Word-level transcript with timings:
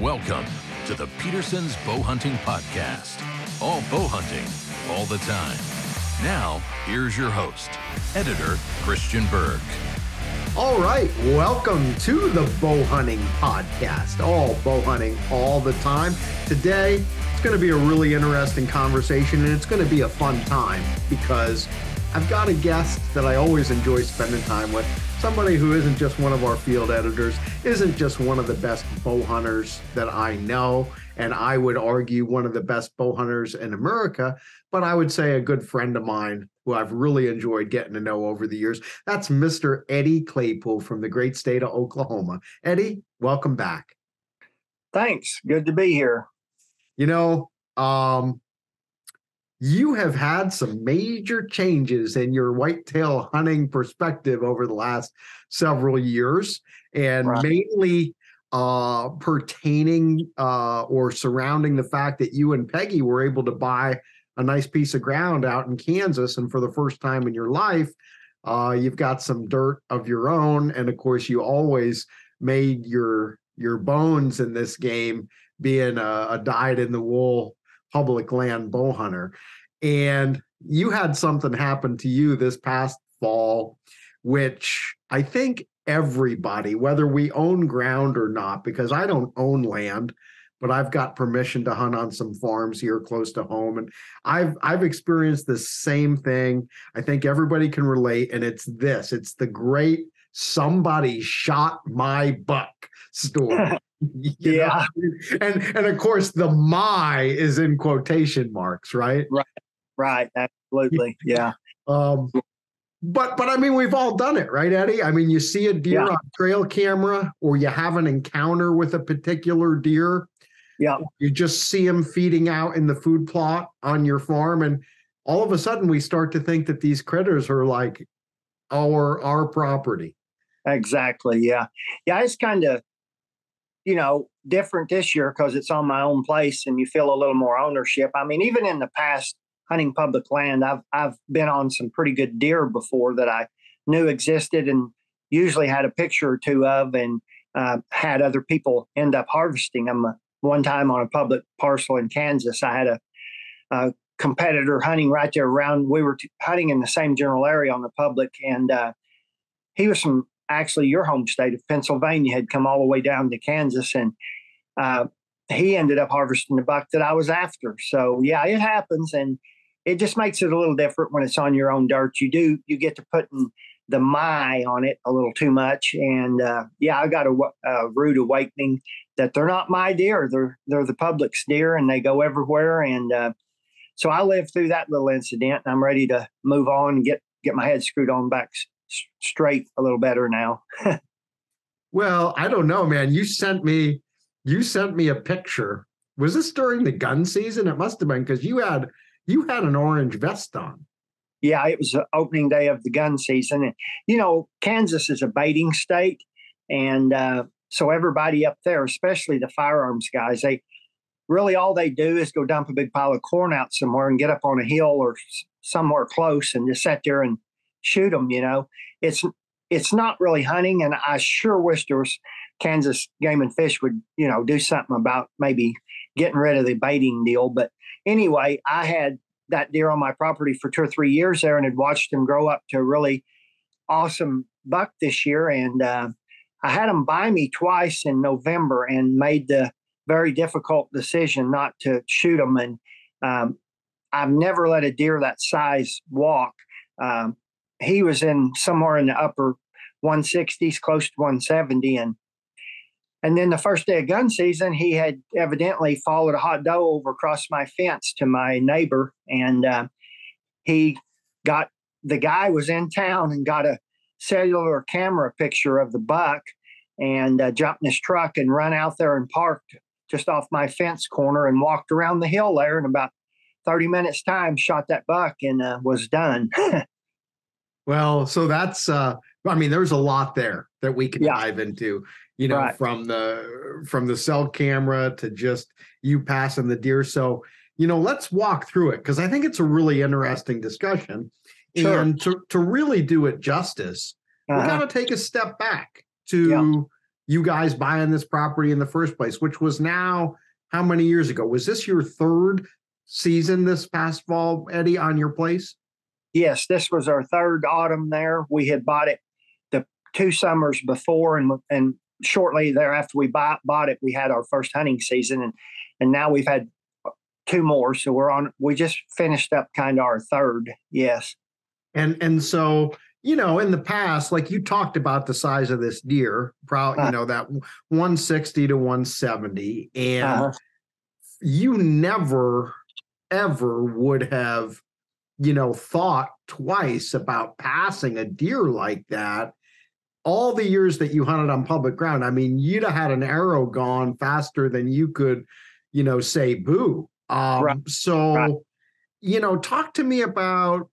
Welcome 0.00 0.46
to 0.86 0.94
the 0.94 1.08
Petersen's 1.18 1.76
Bow 1.84 2.00
Hunting 2.00 2.32
Podcast. 2.36 3.20
All 3.60 3.82
bow 3.90 4.08
hunting, 4.08 4.46
all 4.96 5.04
the 5.04 5.18
time. 5.26 5.58
Now, 6.24 6.62
here's 6.86 7.18
your 7.18 7.28
host, 7.28 7.68
editor 8.14 8.56
Christian 8.80 9.26
Berg. 9.26 9.60
All 10.56 10.80
right, 10.80 11.10
welcome 11.36 11.94
to 11.96 12.30
the 12.30 12.50
Bow 12.62 12.82
Hunting 12.84 13.18
Podcast. 13.40 14.24
All 14.26 14.54
bow 14.64 14.80
hunting 14.80 15.18
all 15.30 15.60
the 15.60 15.74
time. 15.74 16.14
Today, 16.46 17.04
it's 17.34 17.42
going 17.42 17.54
to 17.54 17.60
be 17.60 17.68
a 17.68 17.76
really 17.76 18.14
interesting 18.14 18.66
conversation 18.66 19.44
and 19.44 19.52
it's 19.52 19.66
going 19.66 19.84
to 19.84 19.90
be 19.90 20.00
a 20.00 20.08
fun 20.08 20.42
time 20.46 20.82
because 21.10 21.68
I've 22.14 22.28
got 22.30 22.48
a 22.48 22.54
guest 22.54 23.02
that 23.12 23.26
I 23.26 23.34
always 23.34 23.70
enjoy 23.70 24.00
spending 24.00 24.40
time 24.44 24.72
with. 24.72 24.86
Somebody 25.20 25.56
who 25.56 25.74
isn't 25.74 25.98
just 25.98 26.18
one 26.18 26.32
of 26.32 26.44
our 26.44 26.56
field 26.56 26.90
editors, 26.90 27.36
isn't 27.62 27.94
just 27.94 28.20
one 28.20 28.38
of 28.38 28.46
the 28.46 28.54
best 28.54 28.86
bow 29.04 29.22
hunters 29.22 29.78
that 29.94 30.08
I 30.08 30.36
know, 30.36 30.88
and 31.18 31.34
I 31.34 31.58
would 31.58 31.76
argue 31.76 32.24
one 32.24 32.46
of 32.46 32.54
the 32.54 32.62
best 32.62 32.96
bow 32.96 33.14
hunters 33.14 33.54
in 33.54 33.74
America, 33.74 34.34
but 34.72 34.82
I 34.82 34.94
would 34.94 35.12
say 35.12 35.32
a 35.32 35.40
good 35.40 35.62
friend 35.62 35.94
of 35.98 36.06
mine 36.06 36.48
who 36.64 36.72
I've 36.72 36.92
really 36.92 37.28
enjoyed 37.28 37.68
getting 37.68 37.92
to 37.92 38.00
know 38.00 38.24
over 38.24 38.46
the 38.46 38.56
years. 38.56 38.80
That's 39.06 39.28
Mr. 39.28 39.82
Eddie 39.90 40.22
Claypool 40.22 40.80
from 40.80 41.02
the 41.02 41.08
great 41.10 41.36
state 41.36 41.62
of 41.62 41.68
Oklahoma. 41.68 42.40
Eddie, 42.64 43.02
welcome 43.20 43.56
back. 43.56 43.94
Thanks. 44.94 45.38
Good 45.46 45.66
to 45.66 45.72
be 45.72 45.92
here. 45.92 46.28
You 46.96 47.08
know, 47.08 47.50
um, 47.76 48.40
you 49.60 49.92
have 49.92 50.14
had 50.14 50.52
some 50.52 50.82
major 50.82 51.46
changes 51.46 52.16
in 52.16 52.32
your 52.32 52.52
whitetail 52.54 53.28
hunting 53.32 53.68
perspective 53.68 54.42
over 54.42 54.66
the 54.66 54.74
last 54.74 55.12
several 55.50 55.98
years, 55.98 56.62
and 56.94 57.28
right. 57.28 57.42
mainly 57.42 58.14
uh, 58.52 59.10
pertaining 59.10 60.28
uh, 60.38 60.82
or 60.84 61.12
surrounding 61.12 61.76
the 61.76 61.84
fact 61.84 62.18
that 62.18 62.32
you 62.32 62.54
and 62.54 62.72
Peggy 62.72 63.02
were 63.02 63.24
able 63.24 63.44
to 63.44 63.52
buy 63.52 64.00
a 64.38 64.42
nice 64.42 64.66
piece 64.66 64.94
of 64.94 65.02
ground 65.02 65.44
out 65.44 65.66
in 65.66 65.76
Kansas, 65.76 66.38
and 66.38 66.50
for 66.50 66.60
the 66.60 66.72
first 66.72 66.98
time 67.02 67.28
in 67.28 67.34
your 67.34 67.50
life, 67.50 67.90
uh, 68.44 68.74
you've 68.76 68.96
got 68.96 69.20
some 69.20 69.46
dirt 69.46 69.82
of 69.90 70.08
your 70.08 70.30
own, 70.30 70.70
and 70.70 70.88
of 70.88 70.96
course, 70.96 71.28
you 71.28 71.42
always 71.42 72.06
made 72.40 72.86
your 72.86 73.38
your 73.58 73.76
bones 73.76 74.40
in 74.40 74.54
this 74.54 74.78
game 74.78 75.28
being 75.60 75.98
a, 75.98 76.26
a 76.30 76.40
dyed 76.42 76.78
in 76.78 76.90
the 76.92 77.00
wool 77.00 77.54
public 77.92 78.32
land 78.32 78.70
bow 78.70 78.92
hunter. 78.92 79.32
And 79.82 80.40
you 80.66 80.90
had 80.90 81.16
something 81.16 81.52
happen 81.52 81.96
to 81.98 82.08
you 82.08 82.36
this 82.36 82.56
past 82.56 82.98
fall, 83.20 83.78
which 84.22 84.94
I 85.10 85.22
think 85.22 85.66
everybody, 85.86 86.74
whether 86.74 87.06
we 87.06 87.30
own 87.32 87.66
ground 87.66 88.16
or 88.16 88.28
not, 88.28 88.64
because 88.64 88.92
I 88.92 89.06
don't 89.06 89.32
own 89.36 89.62
land, 89.62 90.12
but 90.60 90.70
I've 90.70 90.90
got 90.90 91.16
permission 91.16 91.64
to 91.64 91.74
hunt 91.74 91.94
on 91.94 92.12
some 92.12 92.34
farms 92.34 92.80
here 92.80 93.00
close 93.00 93.32
to 93.32 93.44
home. 93.44 93.78
And 93.78 93.90
I've 94.24 94.56
I've 94.62 94.84
experienced 94.84 95.46
the 95.46 95.58
same 95.58 96.16
thing. 96.16 96.68
I 96.94 97.00
think 97.00 97.24
everybody 97.24 97.68
can 97.68 97.84
relate. 97.84 98.32
And 98.32 98.44
it's 98.44 98.66
this 98.66 99.12
it's 99.12 99.34
the 99.34 99.46
great 99.46 100.06
somebody 100.32 101.20
shot 101.20 101.80
my 101.86 102.32
buck 102.32 102.88
story. 103.12 103.78
yeah. 104.38 104.86
And 105.40 105.62
and 105.76 105.86
of 105.86 105.98
course 105.98 106.32
the 106.32 106.50
my 106.50 107.22
is 107.22 107.58
in 107.58 107.76
quotation 107.76 108.52
marks, 108.52 108.94
right? 108.94 109.26
Right. 109.30 109.46
Right. 109.96 110.30
Absolutely. 110.36 111.16
Yeah. 111.24 111.52
Um 111.86 112.30
but 113.02 113.36
but 113.36 113.48
I 113.48 113.56
mean 113.56 113.74
we've 113.74 113.94
all 113.94 114.16
done 114.16 114.36
it, 114.36 114.50
right, 114.52 114.72
Eddie? 114.72 115.02
I 115.02 115.10
mean 115.10 115.30
you 115.30 115.40
see 115.40 115.66
a 115.66 115.72
deer 115.72 116.02
yeah. 116.02 116.08
on 116.08 116.18
trail 116.36 116.64
camera 116.64 117.32
or 117.40 117.56
you 117.56 117.68
have 117.68 117.96
an 117.96 118.06
encounter 118.06 118.72
with 118.72 118.94
a 118.94 119.00
particular 119.00 119.76
deer. 119.76 120.28
Yeah. 120.78 120.98
You 121.18 121.30
just 121.30 121.64
see 121.64 121.86
them 121.86 122.02
feeding 122.02 122.48
out 122.48 122.76
in 122.76 122.86
the 122.86 122.94
food 122.94 123.26
plot 123.26 123.70
on 123.82 124.04
your 124.04 124.18
farm 124.18 124.62
and 124.62 124.82
all 125.24 125.42
of 125.42 125.52
a 125.52 125.58
sudden 125.58 125.88
we 125.88 126.00
start 126.00 126.32
to 126.32 126.40
think 126.40 126.66
that 126.66 126.80
these 126.80 127.02
critters 127.02 127.50
are 127.50 127.66
like 127.66 128.06
our 128.70 129.20
our 129.22 129.46
property. 129.46 130.14
Exactly. 130.66 131.40
Yeah. 131.40 131.66
Yeah, 132.06 132.20
it's 132.20 132.36
kind 132.36 132.64
of 132.64 132.82
you 133.84 133.94
know, 133.94 134.28
different 134.46 134.90
this 134.90 135.14
year 135.14 135.34
because 135.36 135.54
it's 135.54 135.70
on 135.70 135.86
my 135.86 136.02
own 136.02 136.22
place 136.22 136.66
and 136.66 136.78
you 136.78 136.86
feel 136.86 137.12
a 137.12 137.16
little 137.16 137.34
more 137.34 137.58
ownership. 137.58 138.10
I 138.14 138.24
mean, 138.24 138.42
even 138.42 138.66
in 138.66 138.78
the 138.78 138.90
past 138.96 139.36
hunting 139.70 139.94
public 139.94 140.30
land, 140.30 140.64
I've 140.64 140.80
I've 140.92 141.16
been 141.30 141.48
on 141.48 141.70
some 141.70 141.90
pretty 141.90 142.12
good 142.12 142.38
deer 142.38 142.66
before 142.66 143.14
that 143.16 143.28
I 143.28 143.46
knew 143.86 144.06
existed 144.08 144.68
and 144.68 144.90
usually 145.30 145.68
had 145.68 145.84
a 145.84 145.90
picture 145.90 146.30
or 146.30 146.38
two 146.38 146.66
of 146.66 146.94
and 146.94 147.20
uh, 147.54 147.78
had 147.90 148.22
other 148.22 148.42
people 148.42 148.88
end 148.96 149.14
up 149.14 149.26
harvesting 149.28 149.86
them. 149.86 150.04
One 150.40 150.62
time 150.62 150.90
on 150.90 151.02
a 151.02 151.06
public 151.06 151.42
parcel 151.60 151.96
in 151.96 152.08
Kansas, 152.08 152.62
I 152.62 152.76
had 152.76 152.86
a, 152.86 153.00
a 153.70 153.94
competitor 154.18 154.80
hunting 154.80 155.10
right 155.10 155.30
there 155.32 155.46
around. 155.46 155.88
We 155.88 156.02
were 156.02 156.16
t- 156.16 156.30
hunting 156.40 156.70
in 156.70 156.80
the 156.80 156.86
same 156.86 157.14
general 157.14 157.46
area 157.46 157.72
on 157.72 157.82
the 157.82 157.90
public, 157.90 158.30
and 158.42 158.70
uh, 158.70 158.92
he 159.74 159.88
was 159.88 160.00
from 160.00 160.26
actually 160.50 160.88
your 160.88 161.04
home 161.04 161.26
state 161.26 161.54
of 161.54 161.66
Pennsylvania, 161.68 162.34
had 162.34 162.50
come 162.50 162.66
all 162.66 162.80
the 162.80 162.86
way 162.86 163.00
down 163.00 163.30
to 163.30 163.38
Kansas, 163.38 163.94
and 163.94 164.12
uh, 164.78 165.06
he 165.48 165.76
ended 165.76 165.98
up 165.98 166.10
harvesting 166.10 166.56
the 166.56 166.62
buck 166.62 166.88
that 166.92 167.02
I 167.02 167.12
was 167.12 167.30
after. 167.30 167.76
So 167.88 168.20
yeah, 168.22 168.44
it 168.46 168.60
happens, 168.60 169.14
and 169.14 169.38
it 169.84 169.96
just 169.96 170.16
makes 170.16 170.42
it 170.42 170.52
a 170.52 170.58
little 170.58 170.76
different 170.76 171.12
when 171.12 171.22
it's 171.22 171.38
on 171.38 171.54
your 171.54 171.72
own 171.72 171.86
dirt. 171.86 172.20
You 172.20 172.30
do 172.30 172.58
you 172.66 172.76
get 172.76 172.96
to 172.96 173.06
putting 173.12 173.50
the 173.88 173.98
my 173.98 174.62
on 174.64 174.84
it 174.84 174.98
a 175.04 175.12
little 175.12 175.32
too 175.32 175.50
much, 175.50 175.94
and 175.94 176.40
uh, 176.40 176.64
yeah, 176.78 177.00
I 177.00 177.08
got 177.08 177.26
a, 177.26 177.36
a 177.64 177.88
rude 177.90 178.18
awakening 178.18 178.80
that 179.16 179.34
they're 179.34 179.46
not 179.46 179.70
my 179.70 179.92
deer; 179.92 180.28
they're 180.30 180.58
they're 180.66 180.86
the 180.86 180.94
public's 180.94 181.44
deer, 181.48 181.76
and 181.76 181.88
they 181.88 182.00
go 182.00 182.20
everywhere. 182.20 182.82
And 182.82 183.12
uh, 183.12 183.32
so 183.96 184.10
I 184.10 184.22
lived 184.22 184.52
through 184.52 184.68
that 184.68 184.90
little 184.90 185.08
incident, 185.08 185.62
and 185.64 185.72
I'm 185.72 185.82
ready 185.82 186.06
to 186.08 186.28
move 186.44 186.68
on 186.68 186.96
and 186.96 187.04
get 187.04 187.20
get 187.42 187.54
my 187.54 187.66
head 187.66 187.82
screwed 187.82 188.10
on 188.10 188.28
back 188.28 188.50
straight 189.20 189.68
a 189.78 189.82
little 189.82 189.98
better 189.98 190.28
now. 190.28 190.62
well, 191.92 192.34
I 192.36 192.48
don't 192.48 192.66
know, 192.66 192.86
man. 192.86 193.12
You 193.12 193.24
sent 193.24 193.64
me 193.64 194.02
you 194.44 194.62
sent 194.62 194.96
me 194.96 195.08
a 195.08 195.14
picture. 195.14 195.86
Was 196.16 196.34
this 196.34 196.52
during 196.52 196.84
the 196.84 196.92
gun 196.92 197.24
season? 197.24 197.68
It 197.68 197.78
must 197.78 198.00
have 198.00 198.08
been 198.08 198.24
because 198.24 198.44
you 198.44 198.58
had 198.58 198.88
you 199.26 199.46
had 199.46 199.64
an 199.64 199.76
orange 199.76 200.16
vest 200.16 200.56
on. 200.56 200.86
Yeah, 201.42 201.66
it 201.68 201.78
was 201.78 201.92
the 201.92 202.04
opening 202.12 202.48
day 202.48 202.68
of 202.68 202.82
the 202.82 202.90
gun 202.90 203.16
season, 203.16 203.64
and 203.64 203.74
you 204.06 204.16
know 204.16 204.48
Kansas 204.60 205.08
is 205.08 205.22
a 205.22 205.28
baiting 205.28 205.72
state, 205.72 206.22
and 206.68 207.12
uh, 207.12 207.44
so 207.70 207.90
everybody 207.90 208.44
up 208.44 208.58
there, 208.64 208.84
especially 208.84 209.38
the 209.38 209.48
firearms 209.48 210.08
guys, 210.12 210.42
they 210.42 210.62
really 211.28 211.54
all 211.54 211.72
they 211.72 211.88
do 211.88 212.18
is 212.18 212.32
go 212.32 212.44
dump 212.44 212.68
a 212.68 212.74
big 212.74 212.92
pile 212.92 213.12
of 213.12 213.22
corn 213.22 213.52
out 213.52 213.72
somewhere 213.72 214.08
and 214.08 214.18
get 214.18 214.30
up 214.30 214.40
on 214.42 214.60
a 214.60 214.64
hill 214.64 214.96
or 214.98 215.14
somewhere 215.62 216.04
close 216.04 216.54
and 216.54 216.68
just 216.68 216.82
sit 216.82 217.00
there 217.04 217.22
and 217.22 217.38
shoot 217.82 218.10
them. 218.10 218.30
You 218.30 218.42
know, 218.42 218.68
it's 219.02 219.24
it's 219.70 219.92
not 219.92 220.20
really 220.20 220.42
hunting, 220.42 220.82
and 220.82 220.94
I 221.06 221.18
sure 221.18 221.60
wish 221.60 221.86
there 221.86 221.98
was 221.98 222.18
Kansas 222.60 223.08
Game 223.20 223.40
and 223.40 223.54
Fish 223.54 223.80
would 223.82 224.00
you 224.16 224.28
know 224.28 224.44
do 224.44 224.58
something 224.58 224.96
about 224.96 225.30
maybe 225.38 225.74
getting 226.16 226.36
rid 226.36 226.56
of 226.56 226.66
the 226.66 226.74
baiting 226.74 227.24
deal. 227.24 227.48
But 227.48 227.70
anyway, 228.06 228.60
I 228.70 228.86
had 228.86 229.18
that 229.48 229.72
deer 229.72 229.90
on 229.90 229.98
my 229.98 230.12
property 230.12 230.52
for 230.54 230.70
two 230.70 230.82
or 230.82 230.88
three 230.88 231.12
years 231.12 231.40
there, 231.40 231.56
and 231.56 231.64
had 231.64 231.76
watched 231.76 232.12
him 232.12 232.26
grow 232.26 232.48
up 232.48 232.62
to 232.70 232.78
a 232.78 232.82
really 232.82 233.24
awesome 233.88 234.46
buck 234.64 234.92
this 235.00 235.24
year, 235.26 235.48
and 235.48 235.82
uh, 235.82 236.08
I 236.62 236.70
had 236.70 236.88
him 236.88 237.04
by 237.04 237.30
me 237.30 237.50
twice 237.50 238.04
in 238.04 238.20
November, 238.20 238.84
and 238.84 239.16
made 239.16 239.48
the 239.48 239.72
very 240.06 240.32
difficult 240.32 240.90
decision 240.92 241.50
not 241.50 241.74
to 241.80 242.02
shoot 242.08 242.40
him. 242.40 242.56
And 242.56 242.78
um, 243.22 243.58
I've 244.12 244.30
never 244.30 244.68
let 244.68 244.84
a 244.84 244.90
deer 244.90 245.20
that 245.20 245.40
size 245.40 246.00
walk. 246.10 246.54
Um, 247.00 247.36
he 247.80 248.02
was 248.02 248.22
in 248.22 248.52
somewhere 248.56 248.96
in 248.96 249.06
the 249.06 249.18
upper 249.18 249.56
160s, 250.04 250.80
close 250.80 251.06
to 251.06 251.14
170, 251.16 251.96
and 251.96 252.16
and 253.22 253.36
then 253.36 253.50
the 253.50 253.58
first 253.58 253.86
day 253.86 253.98
of 253.98 254.08
gun 254.08 254.30
season, 254.30 254.72
he 254.72 254.92
had 254.92 255.20
evidently 255.36 256.00
followed 256.06 256.34
a 256.34 256.38
hot 256.38 256.64
doe 256.64 256.86
over 256.86 257.10
across 257.10 257.50
my 257.50 257.66
fence 257.66 258.14
to 258.16 258.24
my 258.24 258.58
neighbor, 258.60 259.12
and 259.28 259.66
uh, 259.66 259.88
he 260.64 260.98
got 261.44 261.68
the 262.02 262.18
guy 262.18 262.48
was 262.48 262.70
in 262.70 262.88
town 262.88 263.30
and 263.30 263.44
got 263.44 263.66
a 263.66 263.78
cellular 264.18 264.82
camera 264.82 265.32
picture 265.38 265.78
of 265.78 265.92
the 265.92 265.98
buck, 265.98 266.42
and 266.98 267.40
uh, 267.40 267.50
jumped 267.50 267.82
in 267.82 267.90
his 267.90 268.00
truck 268.00 268.36
and 268.36 268.54
run 268.54 268.72
out 268.72 268.96
there 268.98 269.16
and 269.16 269.28
parked 269.28 269.76
just 270.10 270.28
off 270.28 270.46
my 270.50 270.66
fence 270.66 271.06
corner 271.06 271.46
and 271.46 271.60
walked 271.60 271.92
around 271.92 272.20
the 272.20 272.28
hill 272.28 272.54
there 272.56 272.78
in 272.78 272.84
about 272.84 273.10
30 273.64 273.86
minutes 273.88 274.22
time 274.22 274.56
shot 274.56 274.86
that 274.88 275.06
buck 275.06 275.36
and 275.42 275.62
uh, 275.62 275.78
was 275.82 276.08
done 276.08 276.50
Well, 277.90 278.24
so 278.24 278.46
that's 278.46 278.88
uh 278.88 279.16
I 279.44 279.54
mean 279.56 279.68
there's 279.68 279.90
a 279.90 279.96
lot 279.96 280.36
there 280.36 280.68
that 280.80 280.92
we 280.92 281.08
can 281.08 281.24
yeah. 281.24 281.34
dive 281.34 281.58
into, 281.58 282.04
you 282.38 282.46
know, 282.46 282.58
right. 282.58 282.78
from 282.78 283.02
the 283.02 283.84
from 283.84 284.06
the 284.06 284.16
cell 284.16 284.46
camera 284.46 285.12
to 285.16 285.28
just 285.28 285.72
you 286.00 286.20
passing 286.20 286.68
the 286.68 286.76
deer. 286.76 287.02
So, 287.02 287.44
you 287.78 287.88
know, 287.88 287.98
let's 287.98 288.30
walk 288.30 288.68
through 288.68 288.90
it 288.90 288.98
because 288.98 289.18
I 289.18 289.26
think 289.26 289.44
it's 289.44 289.58
a 289.58 289.64
really 289.64 290.02
interesting 290.02 290.60
discussion. 290.60 291.32
Sure. 291.76 292.00
And 292.00 292.20
to 292.20 292.44
to 292.50 292.60
really 292.60 293.02
do 293.02 293.26
it 293.26 293.40
justice, 293.40 294.14
uh-huh. 294.48 294.60
we 294.60 294.68
got 294.68 294.88
to 294.88 294.98
take 294.98 295.10
a 295.10 295.16
step 295.16 295.58
back 295.58 296.04
to 296.28 296.48
yeah. 296.48 296.82
you 297.26 297.42
guys 297.42 297.74
buying 297.74 298.12
this 298.12 298.24
property 298.24 298.70
in 298.70 298.78
the 298.78 298.86
first 298.86 299.16
place, 299.16 299.40
which 299.40 299.60
was 299.60 299.80
now 299.80 300.36
how 300.68 300.84
many 300.84 301.02
years 301.02 301.28
ago? 301.28 301.44
Was 301.44 301.66
this 301.66 301.88
your 301.88 302.04
third 302.04 302.68
season 303.06 303.64
this 303.64 303.88
past 303.88 304.24
fall, 304.26 304.68
Eddie, 304.70 304.96
on 304.96 305.18
your 305.18 305.30
place? 305.30 305.74
Yes, 306.32 306.66
this 306.66 306.90
was 306.90 307.08
our 307.08 307.22
third 307.24 307.64
autumn 307.64 308.10
there. 308.10 308.44
We 308.48 308.68
had 308.68 308.84
bought 308.84 309.08
it 309.08 309.20
the 309.72 309.84
two 310.14 310.30
summers 310.30 310.80
before, 310.86 311.36
and 311.36 311.52
and 311.68 311.94
shortly 312.22 312.72
thereafter 312.72 313.16
we 313.16 313.26
bought 313.26 313.60
bought 313.64 313.88
it, 313.88 313.98
we 314.02 314.12
had 314.12 314.30
our 314.30 314.44
first 314.44 314.72
hunting 314.74 315.00
season, 315.00 315.42
and 315.42 315.52
and 316.00 316.12
now 316.12 316.30
we've 316.30 316.46
had 316.46 316.68
two 317.46 317.62
more. 317.62 317.94
So 317.94 318.12
we're 318.12 318.30
on. 318.30 318.52
We 318.58 318.74
just 318.74 318.98
finished 319.16 319.52
up 319.52 319.68
kind 319.74 319.98
of 319.98 320.04
our 320.04 320.20
third. 320.20 320.70
Yes. 320.90 321.34
And 321.94 322.16
and 322.20 322.42
so 322.42 322.94
you 323.22 323.36
know, 323.36 323.58
in 323.58 323.70
the 323.70 323.78
past, 323.78 324.32
like 324.32 324.50
you 324.50 324.62
talked 324.62 324.96
about 324.96 325.26
the 325.26 325.34
size 325.34 325.70
of 325.70 325.80
this 325.80 326.00
deer, 326.00 326.54
probably, 326.66 327.04
you 327.04 327.10
know, 327.10 327.26
that 327.26 327.50
160 327.50 328.68
to 328.68 328.76
170. 328.76 329.90
And 329.94 330.24
uh-huh. 330.24 330.52
you 331.42 331.76
never, 331.76 332.74
ever 333.30 333.84
would 333.84 334.32
have, 334.32 334.80
you 335.40 335.54
know, 335.54 335.72
thought 335.72 336.28
twice 336.46 337.14
about 337.14 337.58
passing 337.58 338.18
a 338.18 338.24
deer 338.24 338.62
like 338.64 339.06
that. 339.08 339.54
All 340.22 340.52
the 340.52 340.68
years 340.68 340.98
that 340.98 341.14
you 341.14 341.24
hunted 341.24 341.50
on 341.50 341.64
public 341.64 341.96
ground, 341.96 342.24
I 342.24 342.30
mean, 342.30 342.58
you'd 342.58 342.82
have 342.82 342.92
had 342.92 343.10
an 343.10 343.22
arrow 343.22 343.64
gone 343.64 344.16
faster 344.18 344.68
than 344.68 344.86
you 344.86 345.08
could, 345.08 345.46
you 345.92 346.04
know, 346.04 346.20
say 346.20 346.54
boo. 346.54 347.08
Um, 347.30 347.62
right. 347.62 347.88
So, 347.88 348.34
right. 348.34 348.54
you 349.22 349.40
know, 349.40 349.56
talk 349.56 349.94
to 349.94 350.04
me 350.04 350.20
about 350.20 350.90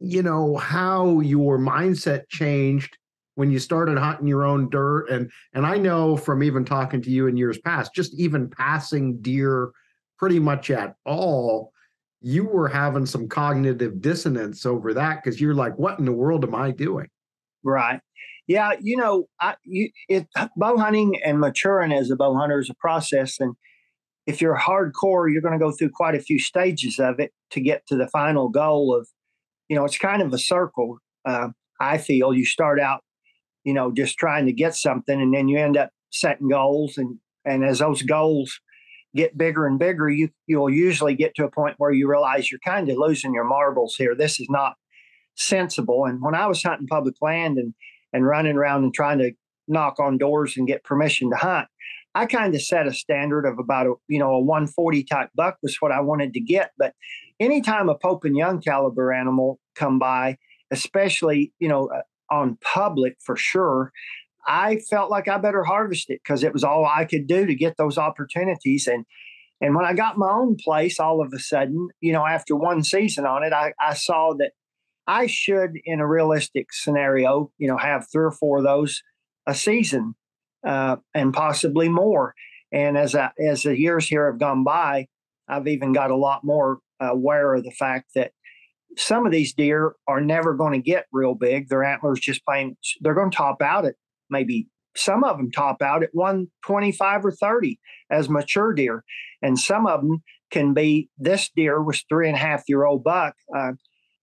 you 0.00 0.22
know 0.22 0.56
how 0.56 1.20
your 1.20 1.58
mindset 1.58 2.28
changed 2.28 2.96
when 3.34 3.50
you 3.50 3.58
started 3.58 3.98
hunting 3.98 4.26
your 4.26 4.44
own 4.44 4.70
dirt 4.70 5.08
and 5.10 5.30
and 5.54 5.66
I 5.66 5.76
know 5.76 6.16
from 6.16 6.42
even 6.42 6.64
talking 6.64 7.02
to 7.02 7.10
you 7.10 7.26
in 7.26 7.36
years 7.36 7.58
past 7.58 7.94
just 7.94 8.14
even 8.14 8.48
passing 8.48 9.20
deer 9.20 9.70
pretty 10.16 10.38
much 10.38 10.70
at 10.70 10.94
all 11.04 11.72
you 12.20 12.44
were 12.44 12.68
having 12.68 13.06
some 13.06 13.28
cognitive 13.28 14.00
dissonance 14.00 14.66
over 14.66 14.92
that 14.94 15.22
because 15.22 15.40
you're 15.40 15.54
like 15.54 15.78
what 15.78 15.98
in 15.98 16.04
the 16.04 16.12
world 16.12 16.44
am 16.44 16.54
I 16.54 16.70
doing 16.70 17.08
right 17.64 18.00
yeah 18.46 18.72
you 18.80 18.96
know 18.96 19.28
I 19.40 19.54
you 19.64 19.90
it 20.08 20.26
bow 20.56 20.76
hunting 20.76 21.20
and 21.24 21.40
maturing 21.40 21.92
as 21.92 22.10
a 22.10 22.16
bow 22.16 22.34
hunter 22.34 22.58
is 22.58 22.70
a 22.70 22.74
process 22.74 23.38
and 23.40 23.54
if 24.26 24.40
you're 24.40 24.58
hardcore 24.58 25.32
you're 25.32 25.42
going 25.42 25.58
to 25.58 25.64
go 25.64 25.72
through 25.72 25.90
quite 25.90 26.14
a 26.14 26.20
few 26.20 26.38
stages 26.38 26.98
of 26.98 27.20
it 27.20 27.32
to 27.50 27.60
get 27.60 27.86
to 27.86 27.96
the 27.96 28.08
final 28.08 28.48
goal 28.48 28.94
of 28.94 29.08
you 29.68 29.76
know, 29.76 29.84
it's 29.84 29.98
kind 29.98 30.22
of 30.22 30.32
a 30.32 30.38
circle. 30.38 30.98
Uh, 31.24 31.48
I 31.80 31.98
feel 31.98 32.34
you 32.34 32.44
start 32.44 32.80
out, 32.80 33.02
you 33.64 33.74
know, 33.74 33.92
just 33.92 34.18
trying 34.18 34.46
to 34.46 34.52
get 34.52 34.74
something, 34.74 35.20
and 35.20 35.32
then 35.32 35.48
you 35.48 35.58
end 35.58 35.76
up 35.76 35.90
setting 36.10 36.48
goals, 36.48 36.96
and 36.96 37.18
and 37.44 37.64
as 37.64 37.78
those 37.78 38.02
goals 38.02 38.58
get 39.14 39.38
bigger 39.38 39.66
and 39.66 39.78
bigger, 39.78 40.08
you 40.08 40.30
you'll 40.46 40.70
usually 40.70 41.14
get 41.14 41.34
to 41.36 41.44
a 41.44 41.50
point 41.50 41.74
where 41.78 41.92
you 41.92 42.08
realize 42.08 42.50
you're 42.50 42.60
kind 42.64 42.88
of 42.88 42.96
losing 42.96 43.34
your 43.34 43.44
marbles 43.44 43.94
here. 43.96 44.14
This 44.14 44.40
is 44.40 44.48
not 44.50 44.74
sensible. 45.34 46.04
And 46.04 46.20
when 46.22 46.34
I 46.34 46.46
was 46.46 46.62
hunting 46.62 46.86
public 46.86 47.14
land 47.20 47.58
and 47.58 47.74
and 48.12 48.26
running 48.26 48.56
around 48.56 48.84
and 48.84 48.94
trying 48.94 49.18
to 49.18 49.32
knock 49.66 50.00
on 50.00 50.18
doors 50.18 50.56
and 50.56 50.66
get 50.66 50.84
permission 50.84 51.30
to 51.30 51.36
hunt, 51.36 51.68
I 52.14 52.26
kind 52.26 52.54
of 52.54 52.62
set 52.62 52.86
a 52.86 52.92
standard 52.92 53.46
of 53.46 53.58
about 53.58 53.86
a 53.86 53.94
you 54.08 54.18
know 54.18 54.32
a 54.32 54.40
140 54.40 55.04
type 55.04 55.30
buck 55.34 55.56
was 55.62 55.76
what 55.80 55.92
I 55.92 56.00
wanted 56.00 56.34
to 56.34 56.40
get. 56.40 56.72
But 56.78 56.94
anytime 57.40 57.88
a 57.88 57.94
Pope 57.94 58.24
and 58.24 58.36
Young 58.36 58.60
caliber 58.60 59.12
animal 59.12 59.58
come 59.74 59.98
by, 59.98 60.38
especially 60.70 61.52
you 61.58 61.68
know 61.68 61.88
uh, 61.88 62.02
on 62.34 62.58
public 62.60 63.16
for 63.24 63.36
sure, 63.36 63.92
I 64.46 64.78
felt 64.90 65.10
like 65.10 65.28
I 65.28 65.38
better 65.38 65.64
harvest 65.64 66.10
it 66.10 66.20
because 66.22 66.42
it 66.42 66.52
was 66.52 66.64
all 66.64 66.86
I 66.86 67.04
could 67.04 67.26
do 67.26 67.46
to 67.46 67.54
get 67.54 67.76
those 67.76 67.98
opportunities. 67.98 68.86
And 68.86 69.04
and 69.60 69.74
when 69.74 69.84
I 69.84 69.92
got 69.92 70.18
my 70.18 70.30
own 70.30 70.56
place, 70.56 71.00
all 71.00 71.20
of 71.20 71.32
a 71.32 71.38
sudden, 71.38 71.88
you 72.00 72.12
know, 72.12 72.24
after 72.24 72.54
one 72.54 72.84
season 72.84 73.26
on 73.26 73.42
it, 73.42 73.52
I, 73.52 73.72
I 73.80 73.94
saw 73.94 74.34
that 74.38 74.52
I 75.08 75.26
should, 75.26 75.72
in 75.84 76.00
a 76.00 76.06
realistic 76.06 76.72
scenario, 76.72 77.50
you 77.58 77.66
know, 77.66 77.76
have 77.76 78.06
three 78.10 78.24
or 78.24 78.30
four 78.30 78.58
of 78.58 78.64
those 78.64 79.02
a 79.46 79.54
season 79.54 80.14
uh, 80.66 80.96
and 81.14 81.32
possibly 81.32 81.88
more. 81.88 82.34
And 82.70 82.96
as 82.96 83.14
I, 83.14 83.30
as 83.44 83.62
the 83.62 83.76
years 83.76 84.06
here 84.06 84.30
have 84.30 84.38
gone 84.38 84.62
by, 84.62 85.08
I've 85.48 85.66
even 85.66 85.92
got 85.92 86.10
a 86.10 86.16
lot 86.16 86.44
more 86.44 86.78
aware 87.00 87.54
of 87.54 87.64
the 87.64 87.70
fact 87.70 88.10
that 88.14 88.32
some 88.96 89.26
of 89.26 89.32
these 89.32 89.54
deer 89.54 89.94
are 90.06 90.20
never 90.20 90.54
going 90.54 90.74
to 90.74 90.84
get 90.84 91.06
real 91.12 91.34
big. 91.34 91.68
Their 91.68 91.84
antlers 91.84 92.20
just 92.20 92.44
plain, 92.44 92.76
they're 93.00 93.14
going 93.14 93.30
to 93.30 93.36
top 93.36 93.62
out 93.62 93.86
at 93.86 93.94
maybe 94.30 94.68
some 94.96 95.24
of 95.24 95.36
them 95.36 95.50
top 95.50 95.80
out 95.82 96.02
at 96.02 96.10
125 96.12 97.24
or 97.24 97.30
30 97.30 97.78
as 98.10 98.28
mature 98.28 98.72
deer. 98.72 99.04
And 99.42 99.58
some 99.58 99.86
of 99.86 100.00
them 100.00 100.22
can 100.50 100.74
be, 100.74 101.08
this 101.18 101.50
deer 101.54 101.82
was 101.82 102.04
three 102.08 102.28
and 102.28 102.36
a 102.36 102.40
half 102.40 102.64
year 102.68 102.84
old 102.84 103.04
buck. 103.04 103.34
Uh, 103.56 103.72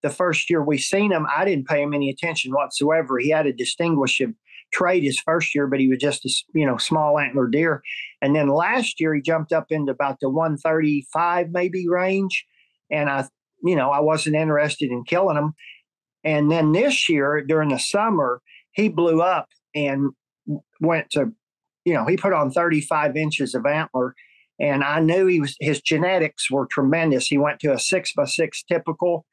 the 0.04 0.10
first 0.10 0.50
year 0.50 0.63
we 0.63 0.78
seen 0.78 1.12
him, 1.12 1.25
I 1.36 1.46
didn't 1.46 1.68
pay 1.68 1.81
him 1.81 1.94
any 1.94 2.10
attention 2.10 2.52
whatsoever. 2.52 3.18
He 3.18 3.30
had 3.30 3.48
a 3.48 3.54
distinguished 3.54 4.22
trait 4.72 5.04
his 5.04 5.19
first 5.19 5.56
year, 5.56 5.68
but 5.68 5.80
he 5.80 5.88
was 5.88 6.00
just 6.00 6.25
a 6.25 6.30
you 6.54 6.66
know 6.66 6.78
small 6.78 7.18
antler 7.18 7.48
deer. 7.48 7.81
And 8.22 8.36
then 8.36 8.50
last 8.50 9.00
year 9.00 9.16
he 9.16 9.22
jumped 9.22 9.51
up 9.51 9.68
into 9.69 9.92
about 9.92 10.19
the 10.19 10.30
135 10.30 11.48
maybe 11.51 11.88
range, 11.88 12.46
and 12.92 13.10
I 13.10 13.28
you 13.63 13.75
know 13.75 13.90
I 13.92 14.00
wasn't 14.00 14.36
interested 14.36 14.92
in 14.92 15.04
killing 15.06 15.38
him. 15.38 15.54
And 16.24 16.51
then 16.51 16.72
this 16.72 17.08
year 17.08 17.42
during 17.42 17.69
the 17.69 17.80
summer 17.80 18.42
he 18.74 18.90
blew 18.90 19.22
up 19.22 19.48
and 19.75 20.12
went 20.80 21.10
to 21.12 21.31
you 21.83 21.94
know 21.94 22.06
he 22.06 22.18
put 22.18 22.33
on 22.33 22.51
35 22.51 23.16
inches 23.16 23.54
of 23.56 23.66
antler. 23.66 24.16
And 24.57 24.86
I 24.86 25.01
knew 25.01 25.27
he 25.27 25.42
was 25.42 25.57
his 25.60 25.81
genetics 25.81 26.50
were 26.50 26.66
tremendous. 26.66 27.27
He 27.27 27.38
went 27.38 27.60
to 27.60 27.74
a 27.74 27.80
six 27.80 28.13
by 28.13 28.24
six 28.24 28.63
typical, 28.63 29.25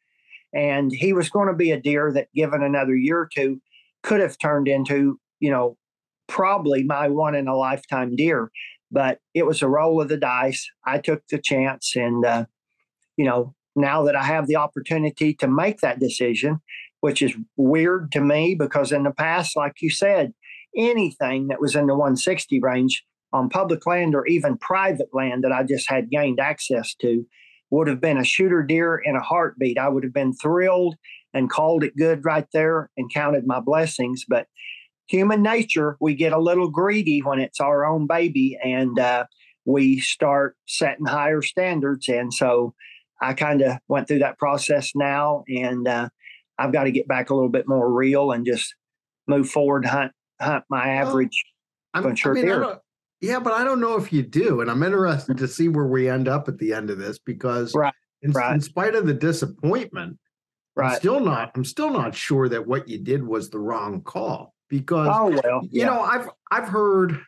and 0.52 0.90
he 0.92 1.12
was 1.12 1.30
going 1.30 1.46
to 1.46 1.54
be 1.54 1.70
a 1.70 1.80
deer 1.80 2.10
that, 2.12 2.26
given 2.34 2.60
another 2.60 2.96
year 2.96 3.20
or 3.20 3.30
two, 3.32 3.60
could 4.02 4.20
have 4.20 4.36
turned 4.36 4.66
into 4.66 5.20
you 5.42 5.50
know, 5.50 5.76
probably 6.28 6.84
my 6.84 7.08
one 7.08 7.34
in 7.34 7.48
a 7.48 7.56
lifetime 7.56 8.16
deer. 8.16 8.50
But 8.92 9.18
it 9.34 9.44
was 9.44 9.60
a 9.60 9.68
roll 9.68 10.00
of 10.00 10.08
the 10.08 10.16
dice. 10.16 10.66
I 10.86 10.98
took 10.98 11.26
the 11.26 11.38
chance, 11.38 11.94
and 11.96 12.24
uh, 12.24 12.44
you 13.16 13.24
know, 13.24 13.54
now 13.74 14.04
that 14.04 14.14
I 14.16 14.22
have 14.22 14.46
the 14.46 14.56
opportunity 14.56 15.34
to 15.34 15.48
make 15.48 15.80
that 15.80 15.98
decision, 15.98 16.60
which 17.02 17.20
is 17.20 17.34
weird 17.56 18.12
to 18.12 18.20
me 18.20 18.54
because 18.54 18.92
in 18.92 19.02
the 19.02 19.10
past, 19.10 19.56
like 19.56 19.74
you 19.80 19.90
said, 19.90 20.32
anything 20.76 21.48
that 21.48 21.60
was 21.60 21.74
in 21.74 21.88
the 21.88 21.94
160 21.94 22.60
range 22.60 23.04
on 23.32 23.48
public 23.48 23.84
land 23.86 24.14
or 24.14 24.24
even 24.26 24.56
private 24.56 25.08
land 25.12 25.42
that 25.42 25.50
I 25.50 25.64
just 25.64 25.90
had 25.90 26.10
gained 26.10 26.38
access 26.38 26.94
to 27.00 27.26
would 27.70 27.88
have 27.88 28.00
been 28.00 28.18
a 28.18 28.24
shooter 28.24 28.62
deer 28.62 29.00
in 29.02 29.16
a 29.16 29.20
heartbeat. 29.20 29.78
I 29.78 29.88
would 29.88 30.04
have 30.04 30.12
been 30.12 30.32
thrilled 30.32 30.94
and 31.34 31.50
called 31.50 31.82
it 31.82 31.96
good 31.96 32.24
right 32.24 32.46
there 32.52 32.88
and 32.96 33.12
counted 33.12 33.48
my 33.48 33.58
blessings. 33.58 34.24
But 34.28 34.46
human 35.08 35.42
nature, 35.42 35.96
we 36.00 36.14
get 36.14 36.32
a 36.32 36.38
little 36.38 36.70
greedy 36.70 37.18
when 37.18 37.40
it's 37.40 37.60
our 37.60 37.84
own 37.84 38.06
baby 38.06 38.56
and 38.62 38.96
uh, 38.96 39.24
we 39.64 39.98
start 39.98 40.54
setting 40.68 41.06
higher 41.06 41.42
standards. 41.42 42.08
And 42.08 42.32
so 42.32 42.74
I 43.20 43.34
kind 43.34 43.60
of 43.60 43.78
went 43.88 44.06
through 44.06 44.20
that 44.20 44.38
process 44.38 44.92
now 44.94 45.42
and 45.48 45.88
uh, 45.88 46.10
I've 46.62 46.72
got 46.72 46.84
to 46.84 46.92
get 46.92 47.08
back 47.08 47.30
a 47.30 47.34
little 47.34 47.48
bit 47.48 47.66
more 47.66 47.92
real 47.92 48.32
and 48.32 48.46
just 48.46 48.74
move 49.26 49.48
forward, 49.48 49.84
hunt, 49.84 50.12
hunt 50.40 50.64
my 50.70 50.88
average 50.88 51.44
well, 51.94 52.04
I 52.04 52.28
mean. 52.30 52.78
Yeah, 53.20 53.38
but 53.38 53.52
I 53.52 53.62
don't 53.64 53.80
know 53.80 53.96
if 53.96 54.12
you 54.12 54.22
do. 54.22 54.60
And 54.60 54.70
I'm 54.70 54.82
interested 54.82 55.36
to 55.38 55.48
see 55.48 55.68
where 55.68 55.86
we 55.86 56.08
end 56.08 56.28
up 56.28 56.48
at 56.48 56.58
the 56.58 56.72
end 56.72 56.90
of 56.90 56.98
this 56.98 57.18
because 57.18 57.74
right, 57.74 57.94
in, 58.22 58.32
right. 58.32 58.54
in 58.54 58.60
spite 58.60 58.94
of 58.94 59.06
the 59.06 59.14
disappointment, 59.14 60.18
right. 60.74 60.92
I'm 60.92 60.98
still 60.98 61.20
not 61.20 61.52
I'm 61.54 61.64
still 61.64 61.90
not 61.90 62.14
sure 62.14 62.48
that 62.48 62.66
what 62.66 62.88
you 62.88 62.98
did 62.98 63.22
was 63.22 63.50
the 63.50 63.60
wrong 63.60 64.00
call 64.02 64.54
because 64.68 65.08
oh 65.12 65.26
well 65.44 65.60
you 65.64 65.82
yeah. 65.82 65.86
know 65.86 66.00
i've 66.00 66.28
i've 66.50 66.66
heard 66.66 67.20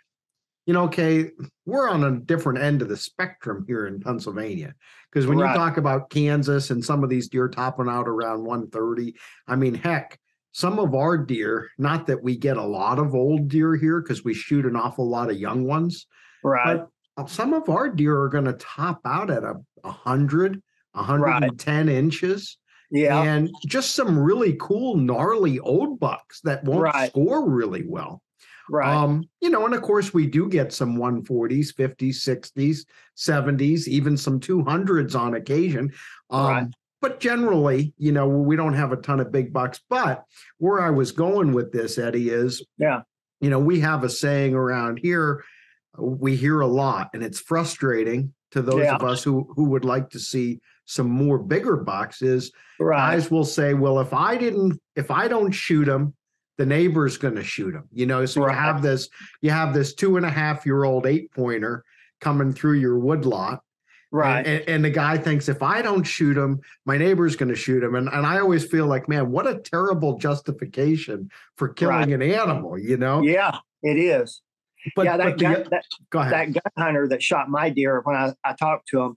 you 0.67 0.73
know 0.73 0.85
okay 0.85 1.31
we're 1.67 1.89
on 1.89 2.05
a 2.05 2.21
different 2.21 2.61
end 2.61 2.83
of 2.83 2.89
the 2.89 2.97
spectrum 2.97 3.65
here 3.67 3.87
in 3.87 4.01
pennsylvania 4.01 4.75
because 5.11 5.27
when 5.27 5.39
right. 5.39 5.53
you 5.53 5.57
talk 5.57 5.77
about 5.77 6.11
kansas 6.11 6.71
and 6.71 6.85
some 6.85 7.05
of 7.05 7.11
these 7.11 7.29
deer 7.29 7.49
topping 7.49 7.89
out 7.89 8.09
around 8.09 8.45
130 8.45 9.15
i 9.47 9.57
mean 9.57 9.75
heck 9.75 10.19
some 10.53 10.79
of 10.79 10.95
our 10.95 11.19
deer 11.19 11.69
not 11.79 12.07
that 12.07 12.23
we 12.23 12.37
get 12.37 12.57
a 12.57 12.63
lot 12.63 12.99
of 12.99 13.15
old 13.15 13.49
deer 13.49 13.75
here 13.75 14.01
because 14.01 14.25
we 14.25 14.35
shoot 14.35 14.65
an 14.65 14.77
awful 14.77 15.09
lot 15.09 15.31
of 15.31 15.39
young 15.39 15.65
ones 15.65 16.07
right 16.43 16.81
but 17.17 17.31
some 17.31 17.53
of 17.55 17.69
our 17.69 17.89
deer 17.89 18.21
are 18.21 18.29
going 18.29 18.45
to 18.45 18.55
top 18.55 19.01
out 19.05 19.31
at 19.31 19.45
a 19.45 19.55
100 19.83 20.63
110 20.93 21.87
right. 21.87 21.95
inches 21.95 22.59
yeah. 22.95 23.23
And 23.23 23.51
just 23.67 23.97
some 23.97 24.17
really 24.17 24.57
cool, 24.61 24.97
gnarly 24.97 25.59
old 25.59 25.99
bucks 25.99 26.41
that 26.43 26.63
won't 26.63 26.83
right. 26.83 27.11
score 27.11 27.49
really 27.49 27.85
well. 27.85 28.23
Right. 28.71 28.95
Um, 28.95 29.25
you 29.41 29.51
know, 29.51 29.65
and 29.67 29.75
of 29.75 29.83
course 29.83 30.15
we 30.15 30.27
do 30.27 30.49
get 30.49 30.73
some 30.73 30.97
140s, 30.97 31.75
50s, 31.75 32.17
60s, 32.17 32.85
70s, 33.17 33.87
even 33.89 34.17
some 34.17 34.41
200s 34.41 35.19
on 35.19 35.35
occasion. 35.35 35.93
Um, 36.31 36.47
right. 36.47 36.67
But 37.03 37.21
generally, 37.21 37.93
you 37.99 38.13
know, 38.13 38.27
we 38.27 38.57
don't 38.57 38.73
have 38.73 38.93
a 38.93 38.97
ton 38.97 39.21
of 39.21 39.31
big 39.31 39.53
bucks. 39.53 39.81
But 39.91 40.25
where 40.57 40.81
I 40.81 40.89
was 40.91 41.13
going 41.13 41.53
with 41.53 41.71
this, 41.71 41.99
Eddie, 41.99 42.31
is 42.31 42.65
yeah, 42.79 43.03
you 43.41 43.51
know, 43.51 43.59
we 43.59 43.81
have 43.81 44.05
a 44.05 44.09
saying 44.09 44.55
around 44.55 44.99
here, 45.03 45.45
we 45.99 46.35
hear 46.35 46.61
a 46.61 46.67
lot, 46.67 47.11
and 47.13 47.23
it's 47.23 47.41
frustrating 47.41 48.33
to 48.53 48.63
those 48.63 48.85
Yeah. 48.87 48.95
of 48.95 49.03
us 49.03 49.23
who 49.23 49.53
who 49.55 49.65
would 49.65 49.85
like 49.85 50.09
to 50.11 50.19
see 50.19 50.61
some 50.87 51.11
more 51.11 51.39
bigger 51.39 51.77
bucks 51.77 52.23
is 52.23 52.51
Right. 52.81 52.97
guys 53.13 53.31
will 53.31 53.45
say, 53.45 53.75
well, 53.75 54.01
if 54.01 54.15
I 54.15 54.37
didn't, 54.39 54.81
if 54.97 55.11
I 55.11 55.29
don't 55.29 55.53
shoot 55.53 55.87
him, 55.87 56.15
the 56.59 56.67
neighbor's 56.67 57.17
going 57.19 57.35
to 57.35 57.43
shoot 57.45 57.75
him. 57.75 57.85
You 57.93 58.07
know, 58.07 58.25
so 58.27 58.43
Right. 58.43 58.53
you 58.55 58.59
have 58.61 58.83
this, 58.83 59.09
you 59.43 59.51
have 59.51 59.75
this 59.75 59.95
two 59.95 60.17
and 60.17 60.25
a 60.27 60.31
half 60.31 60.65
year 60.67 60.85
old 60.85 61.07
eight 61.07 61.33
pointer 61.33 61.85
coming 62.21 62.53
through 62.53 62.75
your 62.75 62.99
woodlot. 62.99 63.61
Right. 64.13 64.47
And, 64.47 64.69
and 64.69 64.85
the 64.85 64.91
guy 64.91 65.19
thinks 65.19 65.49
if 65.49 65.61
I 65.63 65.83
don't 65.83 66.05
shoot 66.05 66.37
him, 66.39 66.61
my 66.87 66.97
neighbor's 66.97 67.35
going 67.35 67.49
to 67.49 67.57
shoot 67.57 67.83
him. 67.83 67.97
And, 67.97 68.09
and 68.09 68.25
I 68.25 68.39
always 68.39 68.65
feel 68.65 68.87
like, 68.87 69.09
man, 69.09 69.33
what 69.33 69.49
a 69.49 69.59
terrible 69.59 70.19
justification 70.19 71.31
for 71.57 71.69
killing 71.71 71.97
Right. 71.97 72.09
an 72.13 72.23
animal, 72.23 72.79
you 72.79 72.97
know? 72.97 73.23
yeah, 73.23 73.59
it 73.83 73.99
is. 73.99 74.41
But, 74.95 75.07
yeah, 75.07 75.17
that, 75.17 75.25
but 75.25 75.39
the- 75.39 75.45
gun, 75.45 75.67
that 75.71 75.85
go 76.11 76.19
ahead. 76.21 76.33
that 76.33 76.53
gun 76.53 76.73
hunter 76.87 77.09
that 77.09 77.23
shot 77.23 77.49
my 77.49 77.71
deer 77.71 78.01
when 78.05 78.15
I, 78.15 78.35
I 78.45 78.53
talked 78.53 78.89
to 78.91 79.01
him, 79.01 79.17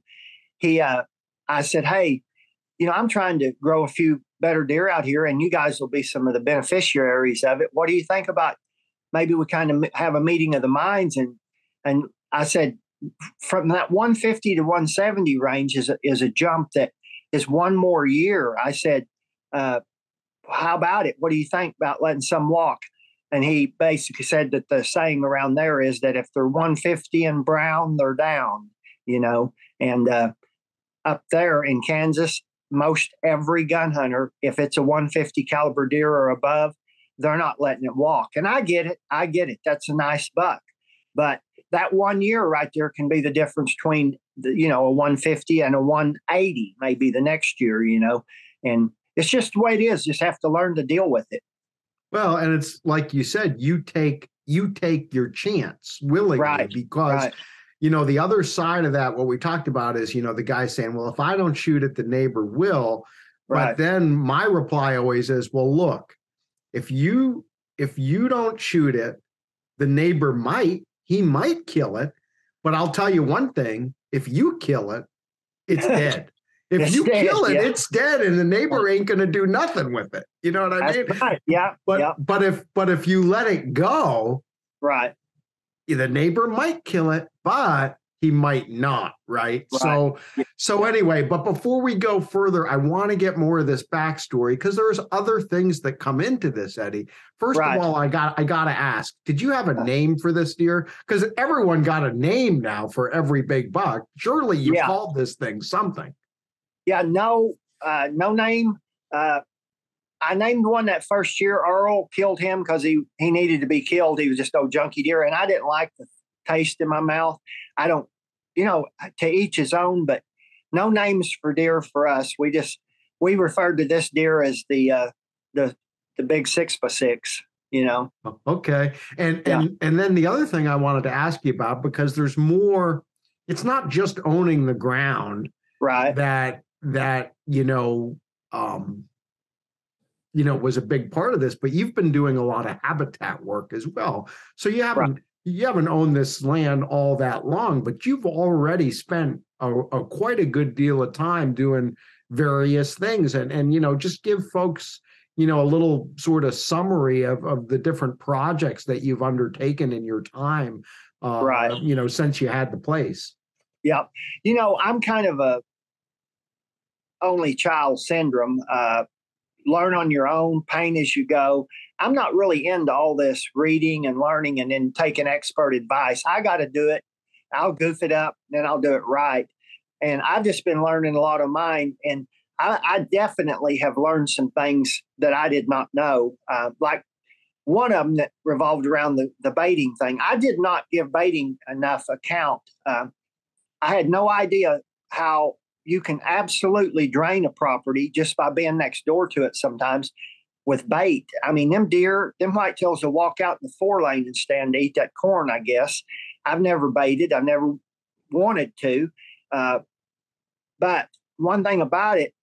he 0.58 0.82
uh 0.82 1.03
I 1.48 1.62
said, 1.62 1.86
Hey, 1.86 2.24
you 2.79 2.88
know, 2.88 2.94
I'm 2.94 3.08
trying 3.08 3.38
to 3.39 3.51
grow 3.62 3.84
a 3.84 3.88
few 3.88 4.22
better 4.39 4.63
deer 4.63 4.89
out 4.89 5.06
here, 5.06 5.25
and 5.25 5.41
you 5.41 5.50
guys 5.50 5.79
will 5.79 5.88
be 5.88 6.03
some 6.03 6.27
of 6.27 6.34
the 6.34 6.39
beneficiaries 6.39 7.44
of 7.44 7.62
it. 7.62 7.70
What 7.74 7.88
do 7.88 7.96
you 7.96 8.03
think 8.03 8.27
about 8.27 8.56
maybe 9.13 9.34
we 9.34 9.46
kind 9.46 9.72
of 9.72 9.86
have 9.94 10.15
a 10.15 10.22
meeting 10.22 10.56
of 10.56 10.62
the 10.62 10.67
minds? 10.67 11.17
And 11.17 11.36
and 11.84 12.06
I 12.32 12.44
said, 12.44 12.77
from 13.39 13.70
that 13.70 13.91
150 13.91 14.56
to 14.56 14.62
170 14.62 15.38
range 15.39 15.75
is 15.75 15.89
a, 15.89 15.98
is 16.03 16.22
a 16.22 16.29
jump 16.29 16.70
that 16.75 16.91
is 17.32 17.48
one 17.48 17.75
more 17.75 18.06
year. 18.06 18.56
I 18.63 18.72
said, 18.72 19.06
uh, 19.53 19.82
how 20.50 20.75
about 20.75 21.06
it? 21.06 21.15
What 21.20 21.32
do 21.32 21.38
you 21.38 21.48
think 21.50 21.75
about 21.79 22.01
letting 22.01 22.22
some 22.22 22.50
walk? 22.50 22.79
And 23.32 23.44
he 23.44 23.74
basically 23.77 24.24
said 24.24 24.51
that 24.51 24.70
the 24.70 24.84
saying 24.84 25.24
around 25.24 25.56
there 25.56 25.82
is 25.82 26.00
that 26.00 26.15
if 26.15 26.27
they're 26.34 26.48
150 26.48 27.25
and 27.25 27.44
brown, 27.44 27.98
they're 27.98 28.13
down, 28.13 28.70
you 29.06 29.20
know. 29.20 29.53
And 29.79 30.08
uh, 30.08 30.32
up 31.03 31.24
there 31.32 31.62
in 31.63 31.82
Kansas, 31.86 32.41
most 32.72 33.12
every 33.24 33.64
gun 33.64 33.92
hunter, 33.92 34.32
if 34.42 34.60
it's 34.60 34.78
a 34.78 34.84
150 34.84 35.44
caliber 35.46 35.88
deer 35.88 36.10
or 36.10 36.30
above, 36.30 36.74
they're 37.18 37.38
not 37.38 37.60
letting 37.60 37.86
it 37.86 37.96
walk. 37.96 38.30
And 38.36 38.48
I 38.48 38.62
get 38.62 38.86
it. 38.86 39.00
I 39.10 39.26
get 39.26 39.50
it. 39.50 39.60
That's 39.66 39.90
a 39.90 39.96
nice 39.96 40.30
buck. 40.36 40.62
But 41.16 41.42
that 41.72 41.94
one 41.94 42.22
year 42.22 42.46
right 42.46 42.70
there 42.76 42.92
can 42.96 43.10
be 43.10 43.22
the 43.22 43.32
difference 43.32 43.74
between, 43.76 44.18
the, 44.38 44.54
you 44.54 44.68
know, 44.68 44.86
a 44.86 44.92
150 44.92 45.62
and 45.62 45.76
a 45.76 45.82
180 45.82 46.76
maybe 46.80 47.10
the 47.12 47.22
next 47.22 47.60
year, 47.60 47.84
you 47.84 48.00
know. 48.00 48.24
And 48.64 48.92
it's 49.16 49.30
just 49.30 49.54
the 49.54 49.62
way 49.62 49.74
it 49.74 49.82
is. 49.82 50.06
Just 50.06 50.22
have 50.22 50.40
to 50.40 50.50
learn 50.50 50.76
to 50.76 50.84
deal 50.84 51.10
with 51.10 51.26
it. 51.32 51.42
well, 52.12 52.38
and 52.38 52.54
it's 52.54 52.80
like 52.86 53.14
you 53.14 53.24
said, 53.24 53.56
you 53.58 53.82
take, 53.82 54.30
you 54.46 54.70
take 54.72 55.14
your 55.14 55.30
chance 55.30 56.00
willingly 56.02 56.40
Right. 56.40 56.70
because 56.72 57.24
Right. 57.24 57.34
You 57.79 57.89
know 57.89 58.03
the 58.05 58.19
other 58.19 58.43
side 58.43 58.86
of 58.86 58.93
that 58.93 59.15
what 59.15 59.27
we 59.27 59.38
talked 59.38 59.67
about 59.67 59.96
is 59.98 60.13
you 60.15 60.22
know 60.22 60.34
the 60.34 60.43
guy 60.43 60.65
saying 60.65 60.93
well 60.93 61.10
if 61.10 61.19
i 61.19 61.36
don't 61.36 61.53
shoot 61.53 61.84
it 61.84 61.96
the 61.96 62.03
neighbor 62.03 62.46
will 62.46 63.05
Right. 63.50 63.67
but 63.69 63.77
then 63.77 64.13
my 64.13 64.43
reply 64.43 64.98
always 64.98 65.29
is 65.29 65.53
well 65.53 65.74
look 65.74 66.15
if 66.74 66.91
you 66.91 67.46
if 67.77 67.98
you 67.98 68.27
don't 68.27 68.60
shoot 68.60 68.93
it 68.96 69.22
the 69.77 69.88
neighbor 69.88 70.34
might 70.34 70.84
he 71.05 71.22
might 71.22 71.65
kill 71.65 71.96
it 71.98 72.12
but 72.63 72.74
i'll 72.74 72.89
tell 72.91 73.10
you 73.10 73.24
one 73.24 73.53
thing 73.53 73.93
if 74.12 74.27
you 74.27 74.57
kill 74.57 74.91
it 74.91 75.05
it's 75.67 75.88
dead 76.01 76.29
if 76.69 76.81
It's 76.81 76.93
you 76.93 77.05
dead, 77.05 77.25
kill 77.25 77.46
it 77.46 77.53
yeah. 77.53 77.62
it's 77.62 77.88
dead 77.89 78.19
and 78.19 78.38
the 78.38 78.43
neighbor 78.43 78.89
ain't 78.89 79.05
going 79.05 79.19
to 79.22 79.25
do 79.27 79.48
nothing 79.48 79.93
with 79.93 80.13
it 80.13 80.25
you 80.41 80.51
know 80.51 80.67
what 80.67 80.84
i 80.84 80.91
mean 80.91 81.05
right. 81.22 81.41
Yeah. 81.48 81.75
but 81.86 82.00
yeah. 82.01 82.12
but 82.17 82.43
if 82.43 82.65
but 82.75 82.89
if 82.89 83.07
you 83.07 83.24
let 83.24 83.48
it 83.48 83.74
go 83.74 84.43
Right. 84.81 85.13
The 85.96 86.08
neighbor 86.08 86.48
might 86.48 86.84
kill 86.84 87.12
it, 87.12 87.27
but 87.44 87.98
he 88.20 88.32
might 88.32 88.70
not, 88.70 89.13
right? 89.27 89.65
Right. 89.72 89.79
So, 89.79 90.17
so 90.58 90.86
anyway, 90.86 91.22
but 91.22 91.44
before 91.44 91.82
we 91.82 91.94
go 91.96 92.20
further, 92.20 92.67
I 92.67 92.75
want 92.75 93.12
to 93.12 93.15
get 93.15 93.38
more 93.38 93.60
of 93.60 93.67
this 93.67 93.84
backstory 93.88 94.53
because 94.53 94.75
there's 94.75 95.00
other 95.12 95.39
things 95.39 95.82
that 95.82 95.94
come 95.94 96.20
into 96.20 96.50
this, 96.50 96.77
Eddie. 96.79 97.08
First 97.39 97.60
Right. 97.60 97.77
of 97.77 97.84
all, 97.84 97.96
I 97.96 98.08
got 98.08 98.38
I 98.39 98.44
gotta 98.44 98.72
ask, 98.72 99.13
did 99.25 99.39
you 99.39 99.51
have 99.51 99.67
a 99.67 99.84
name 99.84 100.17
for 100.17 100.32
this 100.34 100.56
deer? 100.56 100.88
Because 101.08 101.25
everyone 101.38 101.84
got 101.84 102.03
a 102.03 102.12
name 102.13 102.60
now 102.60 102.88
for 102.88 103.12
every 103.12 103.44
big 103.44 103.72
buck. 103.72 104.03
Surely 104.17 104.58
you 104.58 104.74
Yeah. 104.74 104.88
called 104.88 105.13
this 105.15 105.36
thing 105.36 105.62
something. 105.62 106.13
Yeah. 106.88 107.03
No. 107.03 107.53
Uh, 107.86 108.10
no 108.12 108.34
name. 108.34 108.79
Uh, 109.12 109.41
I 110.22 110.34
named 110.36 110.66
one 110.66 110.86
that 110.88 111.04
first 111.04 111.40
year. 111.40 111.62
Earl 111.68 112.08
killed 112.08 112.40
him 112.40 112.64
because 112.64 112.84
he 112.84 113.02
he 113.18 113.32
needed 113.32 113.62
to 113.62 113.68
be 113.68 113.82
killed. 113.82 114.20
He 114.20 114.30
was 114.30 114.38
just 114.38 114.54
no 114.54 114.68
junkie 114.68 115.04
deer, 115.04 115.24
and 115.24 115.36
I 115.36 115.46
didn't 115.46 115.68
like 115.68 115.92
the 116.00 116.06
taste 116.48 116.82
in 116.82 116.88
my 116.88 117.02
mouth. 117.02 117.38
I 117.78 117.88
don't, 117.88 118.08
you 118.56 118.66
know, 118.66 118.86
to 119.20 119.30
each 119.30 119.56
his 119.58 119.74
own. 119.74 120.06
But 120.06 120.24
no 120.72 120.90
names 120.90 121.36
for 121.42 121.54
deer 121.54 121.82
for 121.82 122.08
us. 122.08 122.34
We 122.40 122.52
just 122.52 122.80
we 123.20 123.36
referred 123.36 123.78
to 123.78 123.86
this 123.86 124.10
deer 124.10 124.42
as 124.42 124.64
the 124.70 124.92
uh, 124.92 125.12
the 125.54 125.76
the 126.18 126.24
big 126.24 126.48
six 126.48 126.78
by 126.78 126.88
six. 126.88 127.42
You 127.70 127.86
know. 127.86 128.12
Oh, 128.24 128.40
Okay. 128.48 128.94
And 129.18 129.44
Yeah. 129.46 129.60
and 129.60 129.78
and 129.82 130.00
then 130.00 130.16
the 130.16 130.26
other 130.28 130.46
thing 130.46 130.68
I 130.68 130.78
wanted 130.78 131.04
to 131.04 131.12
ask 131.12 131.44
you 131.44 131.54
about 131.54 131.84
because 131.84 132.16
there's 132.16 132.38
more, 132.38 133.04
it's 133.48 133.66
not 133.66 133.90
just 133.90 134.20
owning 134.24 134.66
the 134.66 134.74
ground. 134.74 135.50
Right. 135.82 136.16
that 136.16 136.64
that 136.82 137.34
you 137.46 137.64
know 137.64 138.18
um 138.52 139.04
you 140.38 140.44
know 140.44 140.56
was 140.56 140.77
a 140.77 140.82
big 140.82 141.12
part 141.12 141.34
of 141.34 141.39
this 141.39 141.56
but 141.56 141.72
you've 141.72 141.96
been 141.96 142.12
doing 142.12 142.38
a 142.38 142.46
lot 142.53 142.70
of 142.70 142.77
habitat 142.84 143.44
work 143.44 143.74
as 143.74 143.88
well 143.88 144.29
so 144.56 144.70
you 144.70 144.84
haven't 144.84 145.20
you 145.46 145.65
haven't 145.65 145.88
owned 145.88 146.15
this 146.15 146.44
land 146.44 146.84
all 146.84 147.15
that 147.15 147.46
long 147.46 147.84
but 147.84 148.06
you've 148.06 148.25
already 148.25 148.91
spent 148.91 149.41
a, 149.62 149.72
a 149.74 150.06
quite 150.06 150.39
a 150.39 150.46
good 150.46 150.75
deal 150.75 151.01
of 151.01 151.12
time 151.13 151.53
doing 151.53 151.96
various 152.29 152.96
things 152.96 153.36
and 153.36 153.51
and 153.51 153.74
you 153.74 153.79
know 153.79 153.96
just 153.96 154.24
give 154.24 154.41
folks 154.51 155.01
you 155.38 155.48
know 155.48 155.62
a 155.62 155.72
little 155.74 156.10
sort 156.17 156.44
of 156.44 156.53
summary 156.53 157.24
of 157.24 157.44
of 157.44 157.67
the 157.67 157.77
different 157.77 158.20
projects 158.20 158.84
that 158.86 159.01
you've 159.01 159.24
undertaken 159.24 159.91
in 159.91 160.03
your 160.06 160.22
time 160.22 160.84
uh 161.24 161.41
Right. 161.44 161.82
you 161.82 161.96
know 161.96 162.08
since 162.08 162.39
you 162.41 162.48
had 162.48 162.72
the 162.72 162.77
place 162.77 163.36
Yeah. 163.84 164.03
You 164.44 164.53
know, 164.56 164.77
I'm 164.86 165.00
kind 165.00 165.25
of 165.27 165.39
a 165.39 165.62
only 167.22 167.56
child 167.56 168.00
syndrome. 168.00 168.60
Uh, 168.70 169.03
learn 169.68 169.94
on 169.94 170.10
your 170.10 170.28
own, 170.28 170.64
paint 170.68 170.98
as 170.98 171.16
you 171.16 171.28
go. 171.28 171.68
I'm 172.00 172.14
not 172.14 172.34
really 172.34 172.66
into 172.66 172.94
all 172.94 173.16
this 173.16 173.44
reading 173.54 174.08
and 174.08 174.20
learning 174.20 174.60
and 174.60 174.72
then 174.72 174.94
taking 174.94 175.28
expert 175.28 175.76
advice. 175.76 176.24
I 176.26 176.42
got 176.42 176.58
to 176.58 176.70
do 176.70 176.90
it. 176.90 177.04
I'll 177.54 177.74
goof 177.74 178.02
it 178.02 178.12
up, 178.12 178.36
then 178.50 178.66
I'll 178.66 178.82
do 178.82 178.94
it 178.94 179.04
right. 179.06 179.48
And 180.02 180.22
I've 180.22 180.44
just 180.44 180.66
been 180.66 180.84
learning 180.84 181.16
a 181.16 181.22
lot 181.22 181.42
of 181.42 181.50
mine. 181.50 181.96
And 182.04 182.28
I, 182.60 182.80
I 182.84 183.06
definitely 183.12 183.78
have 183.78 183.98
learned 183.98 184.30
some 184.30 184.52
things 184.52 185.02
that 185.20 185.34
I 185.34 185.50
did 185.50 185.68
not 185.68 185.88
know. 185.94 186.36
Uh, 186.52 186.72
like 186.80 187.04
one 187.66 187.92
of 187.92 188.06
them 188.06 188.16
that 188.16 188.32
revolved 188.46 188.86
around 188.86 189.16
the, 189.16 189.30
the 189.42 189.52
baiting 189.52 189.94
thing. 190.00 190.20
I 190.22 190.38
did 190.38 190.56
not 190.58 190.86
give 190.92 191.12
baiting 191.12 191.58
enough 191.70 192.06
account. 192.10 192.62
Uh, 192.86 193.08
I 193.82 193.96
had 193.96 194.10
no 194.10 194.30
idea 194.30 194.80
how 195.10 195.56
you 195.88 196.01
can 196.01 196.20
absolutely 196.25 197.08
drain 197.08 197.46
a 197.46 197.50
property 197.50 198.12
just 198.13 198.36
by 198.36 198.50
being 198.50 198.77
next 198.77 199.06
door 199.06 199.25
to 199.25 199.44
it 199.44 199.56
sometimes 199.56 200.12
with 200.65 200.88
bait. 200.89 201.25
I 201.46 201.53
mean, 201.53 201.70
them 201.70 201.88
deer, 201.88 202.36
them 202.41 202.51
whitetails 202.51 203.03
will 203.03 203.13
walk 203.13 203.39
out 203.39 203.60
in 203.62 203.67
the 203.67 203.74
four 203.79 204.01
lane 204.01 204.25
and 204.25 204.36
stand 204.36 204.74
to 204.74 204.79
eat 204.79 204.96
that 204.96 205.13
corn, 205.20 205.50
I 205.50 205.60
guess. 205.60 206.03
I've 206.46 206.60
never 206.60 206.91
baited, 206.91 207.32
I've 207.32 207.46
never 207.46 207.74
wanted 208.32 208.74
to. 208.82 209.10
Uh, 209.50 209.79
but 210.77 211.08
one 211.38 211.63
thing 211.63 211.82
about 211.82 212.20
it, 212.20 212.34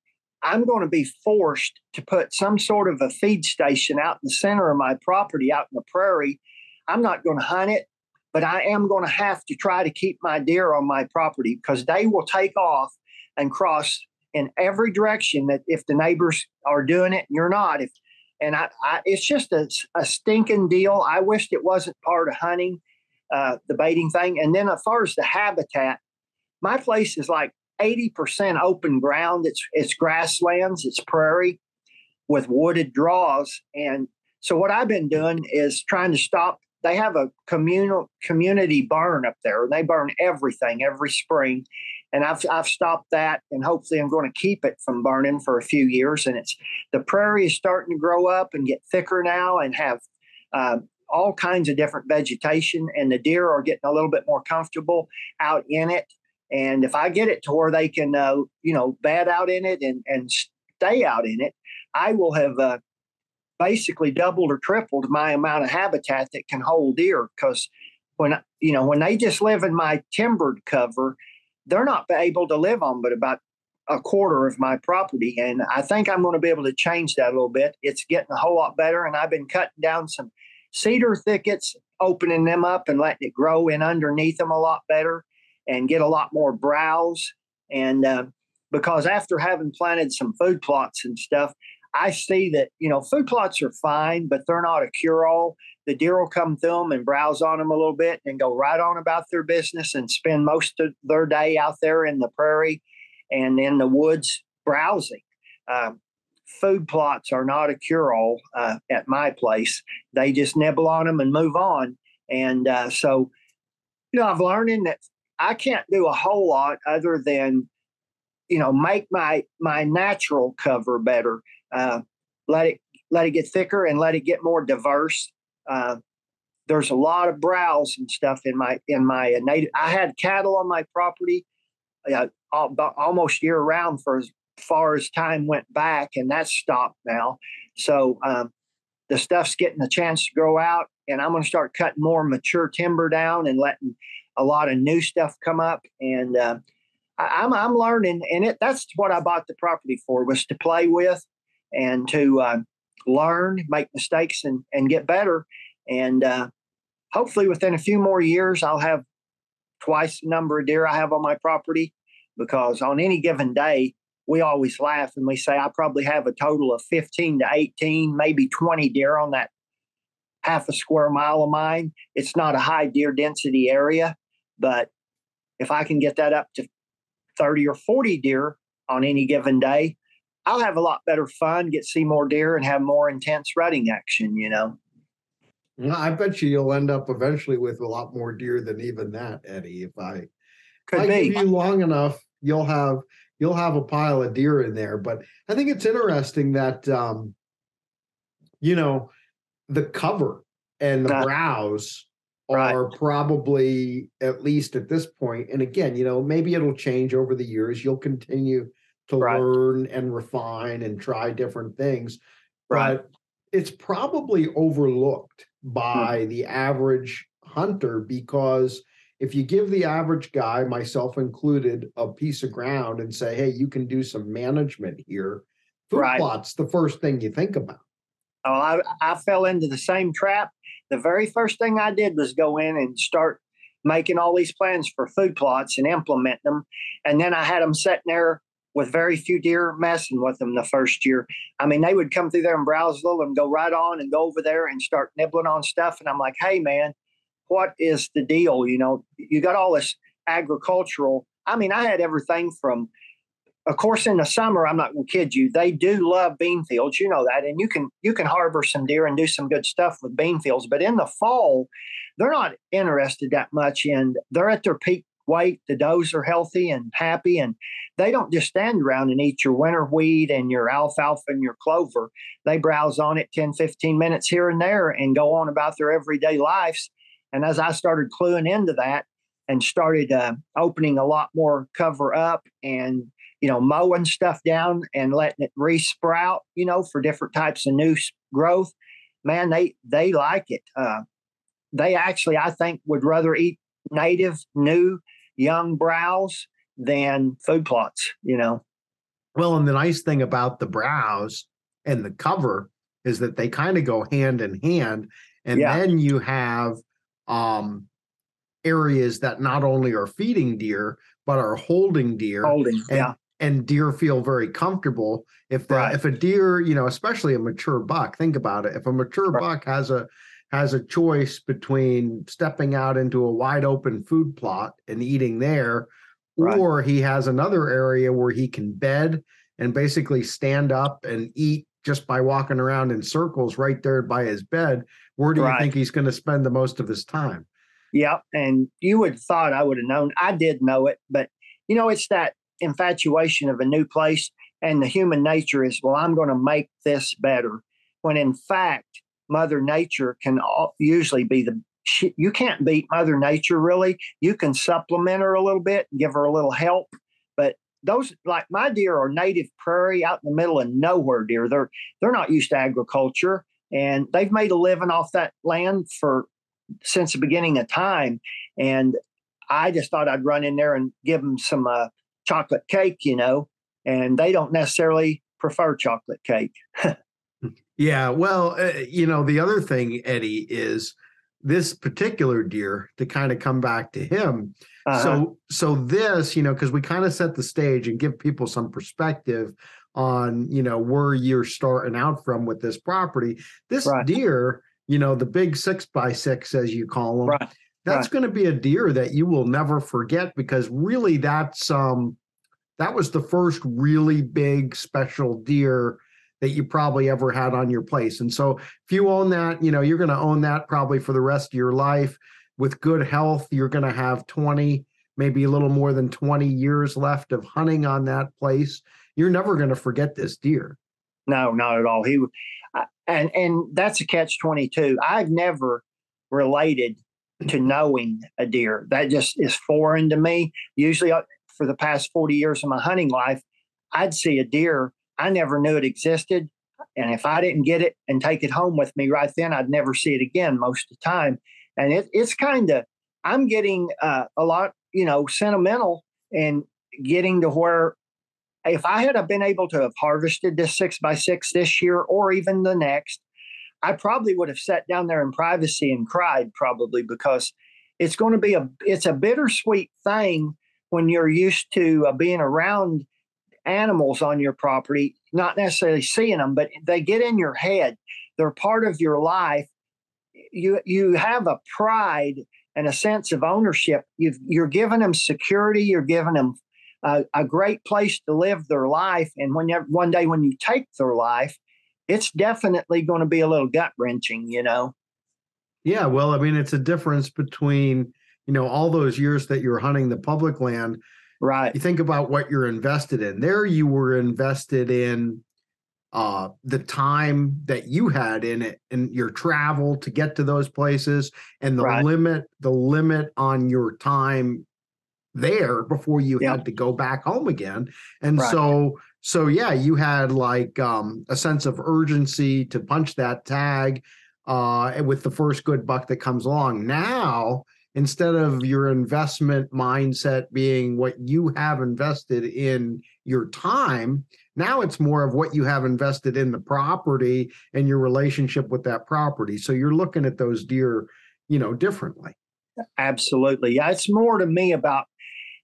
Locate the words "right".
98.55-98.81, 209.17-209.41, 212.69-212.97, 225.99-226.19, 243.49-243.73, 315.75-315.95, 319.31-319.41, 326.37-326.59, 333.59-333.83, 335.43-335.53, 393.87-394.07, 397.29-397.49, 398.07-398.11, 439.09-439.33, 491.41-491.75, 501.83-502.05, 508.39-508.51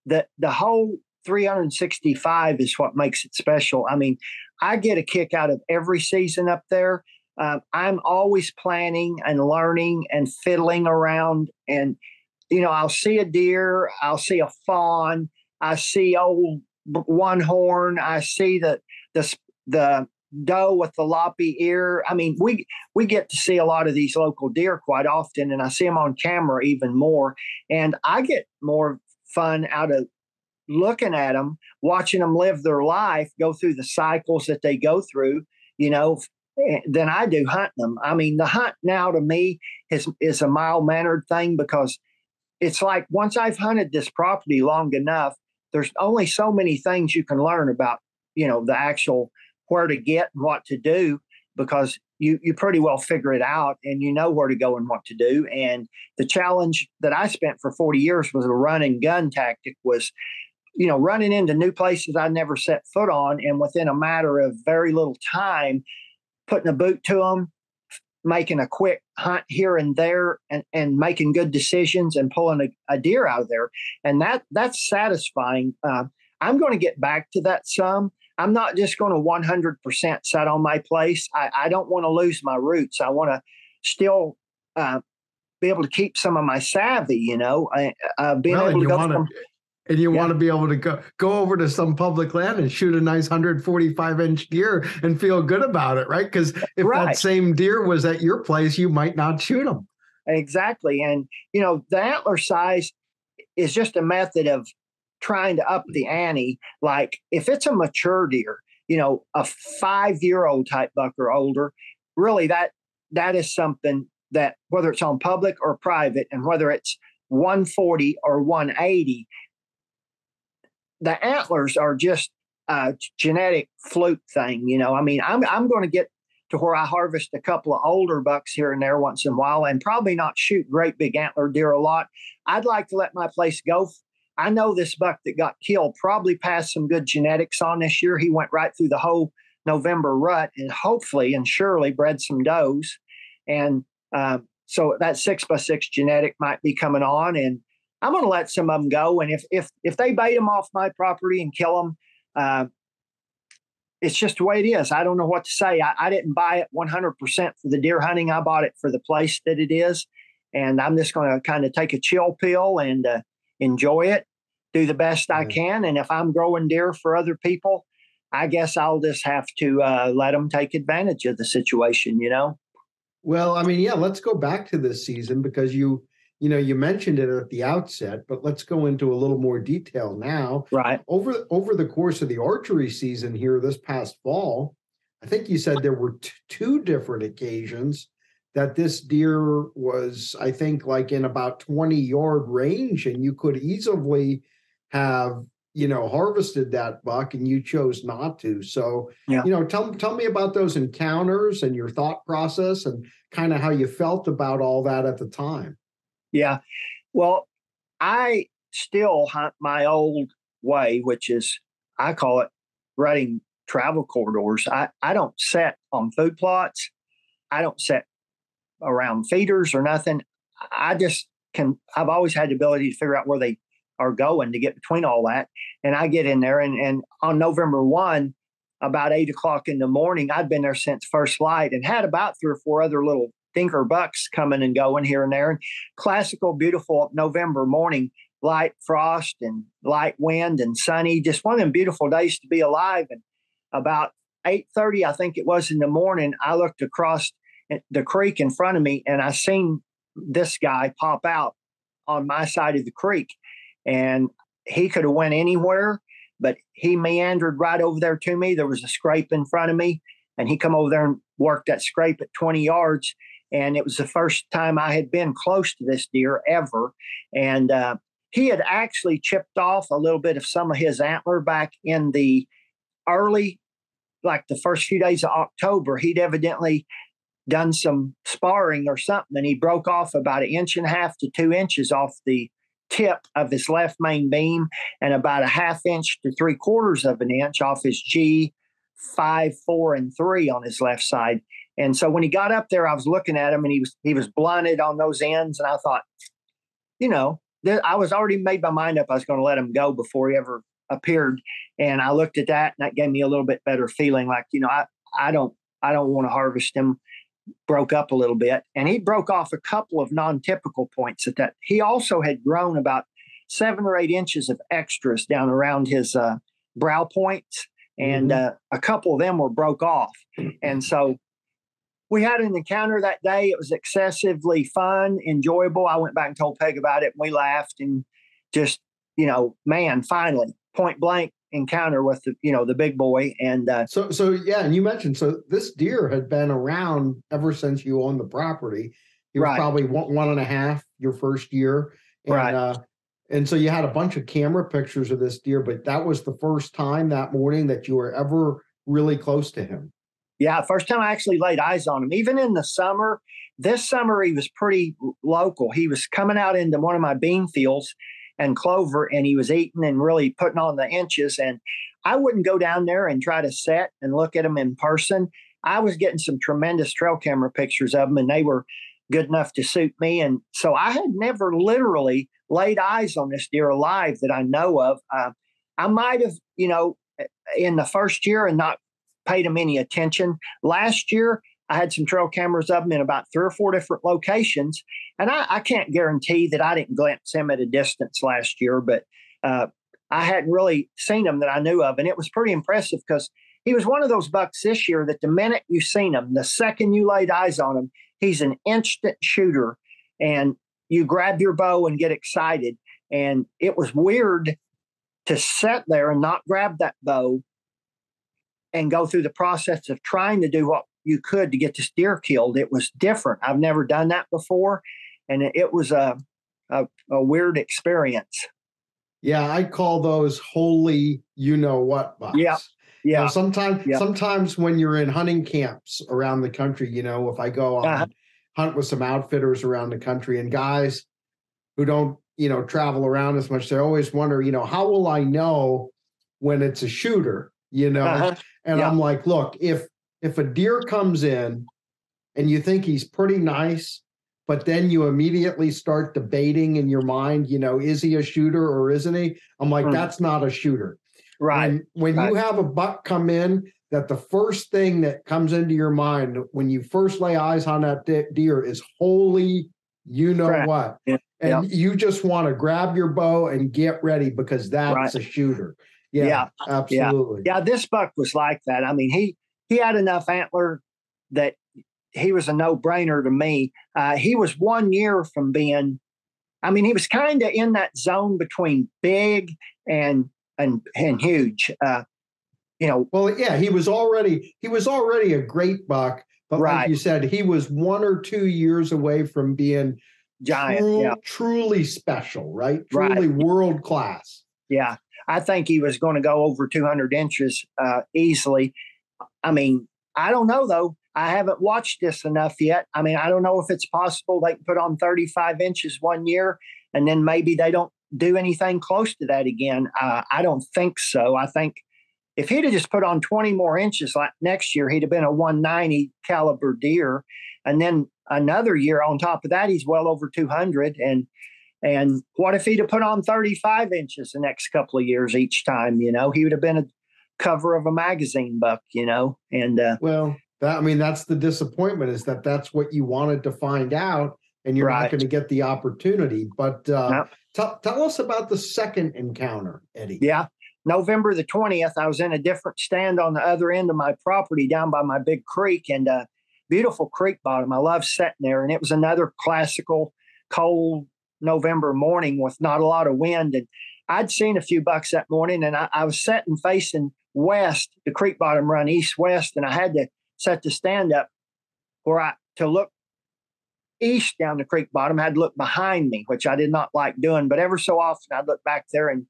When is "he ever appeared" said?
300.31-301.40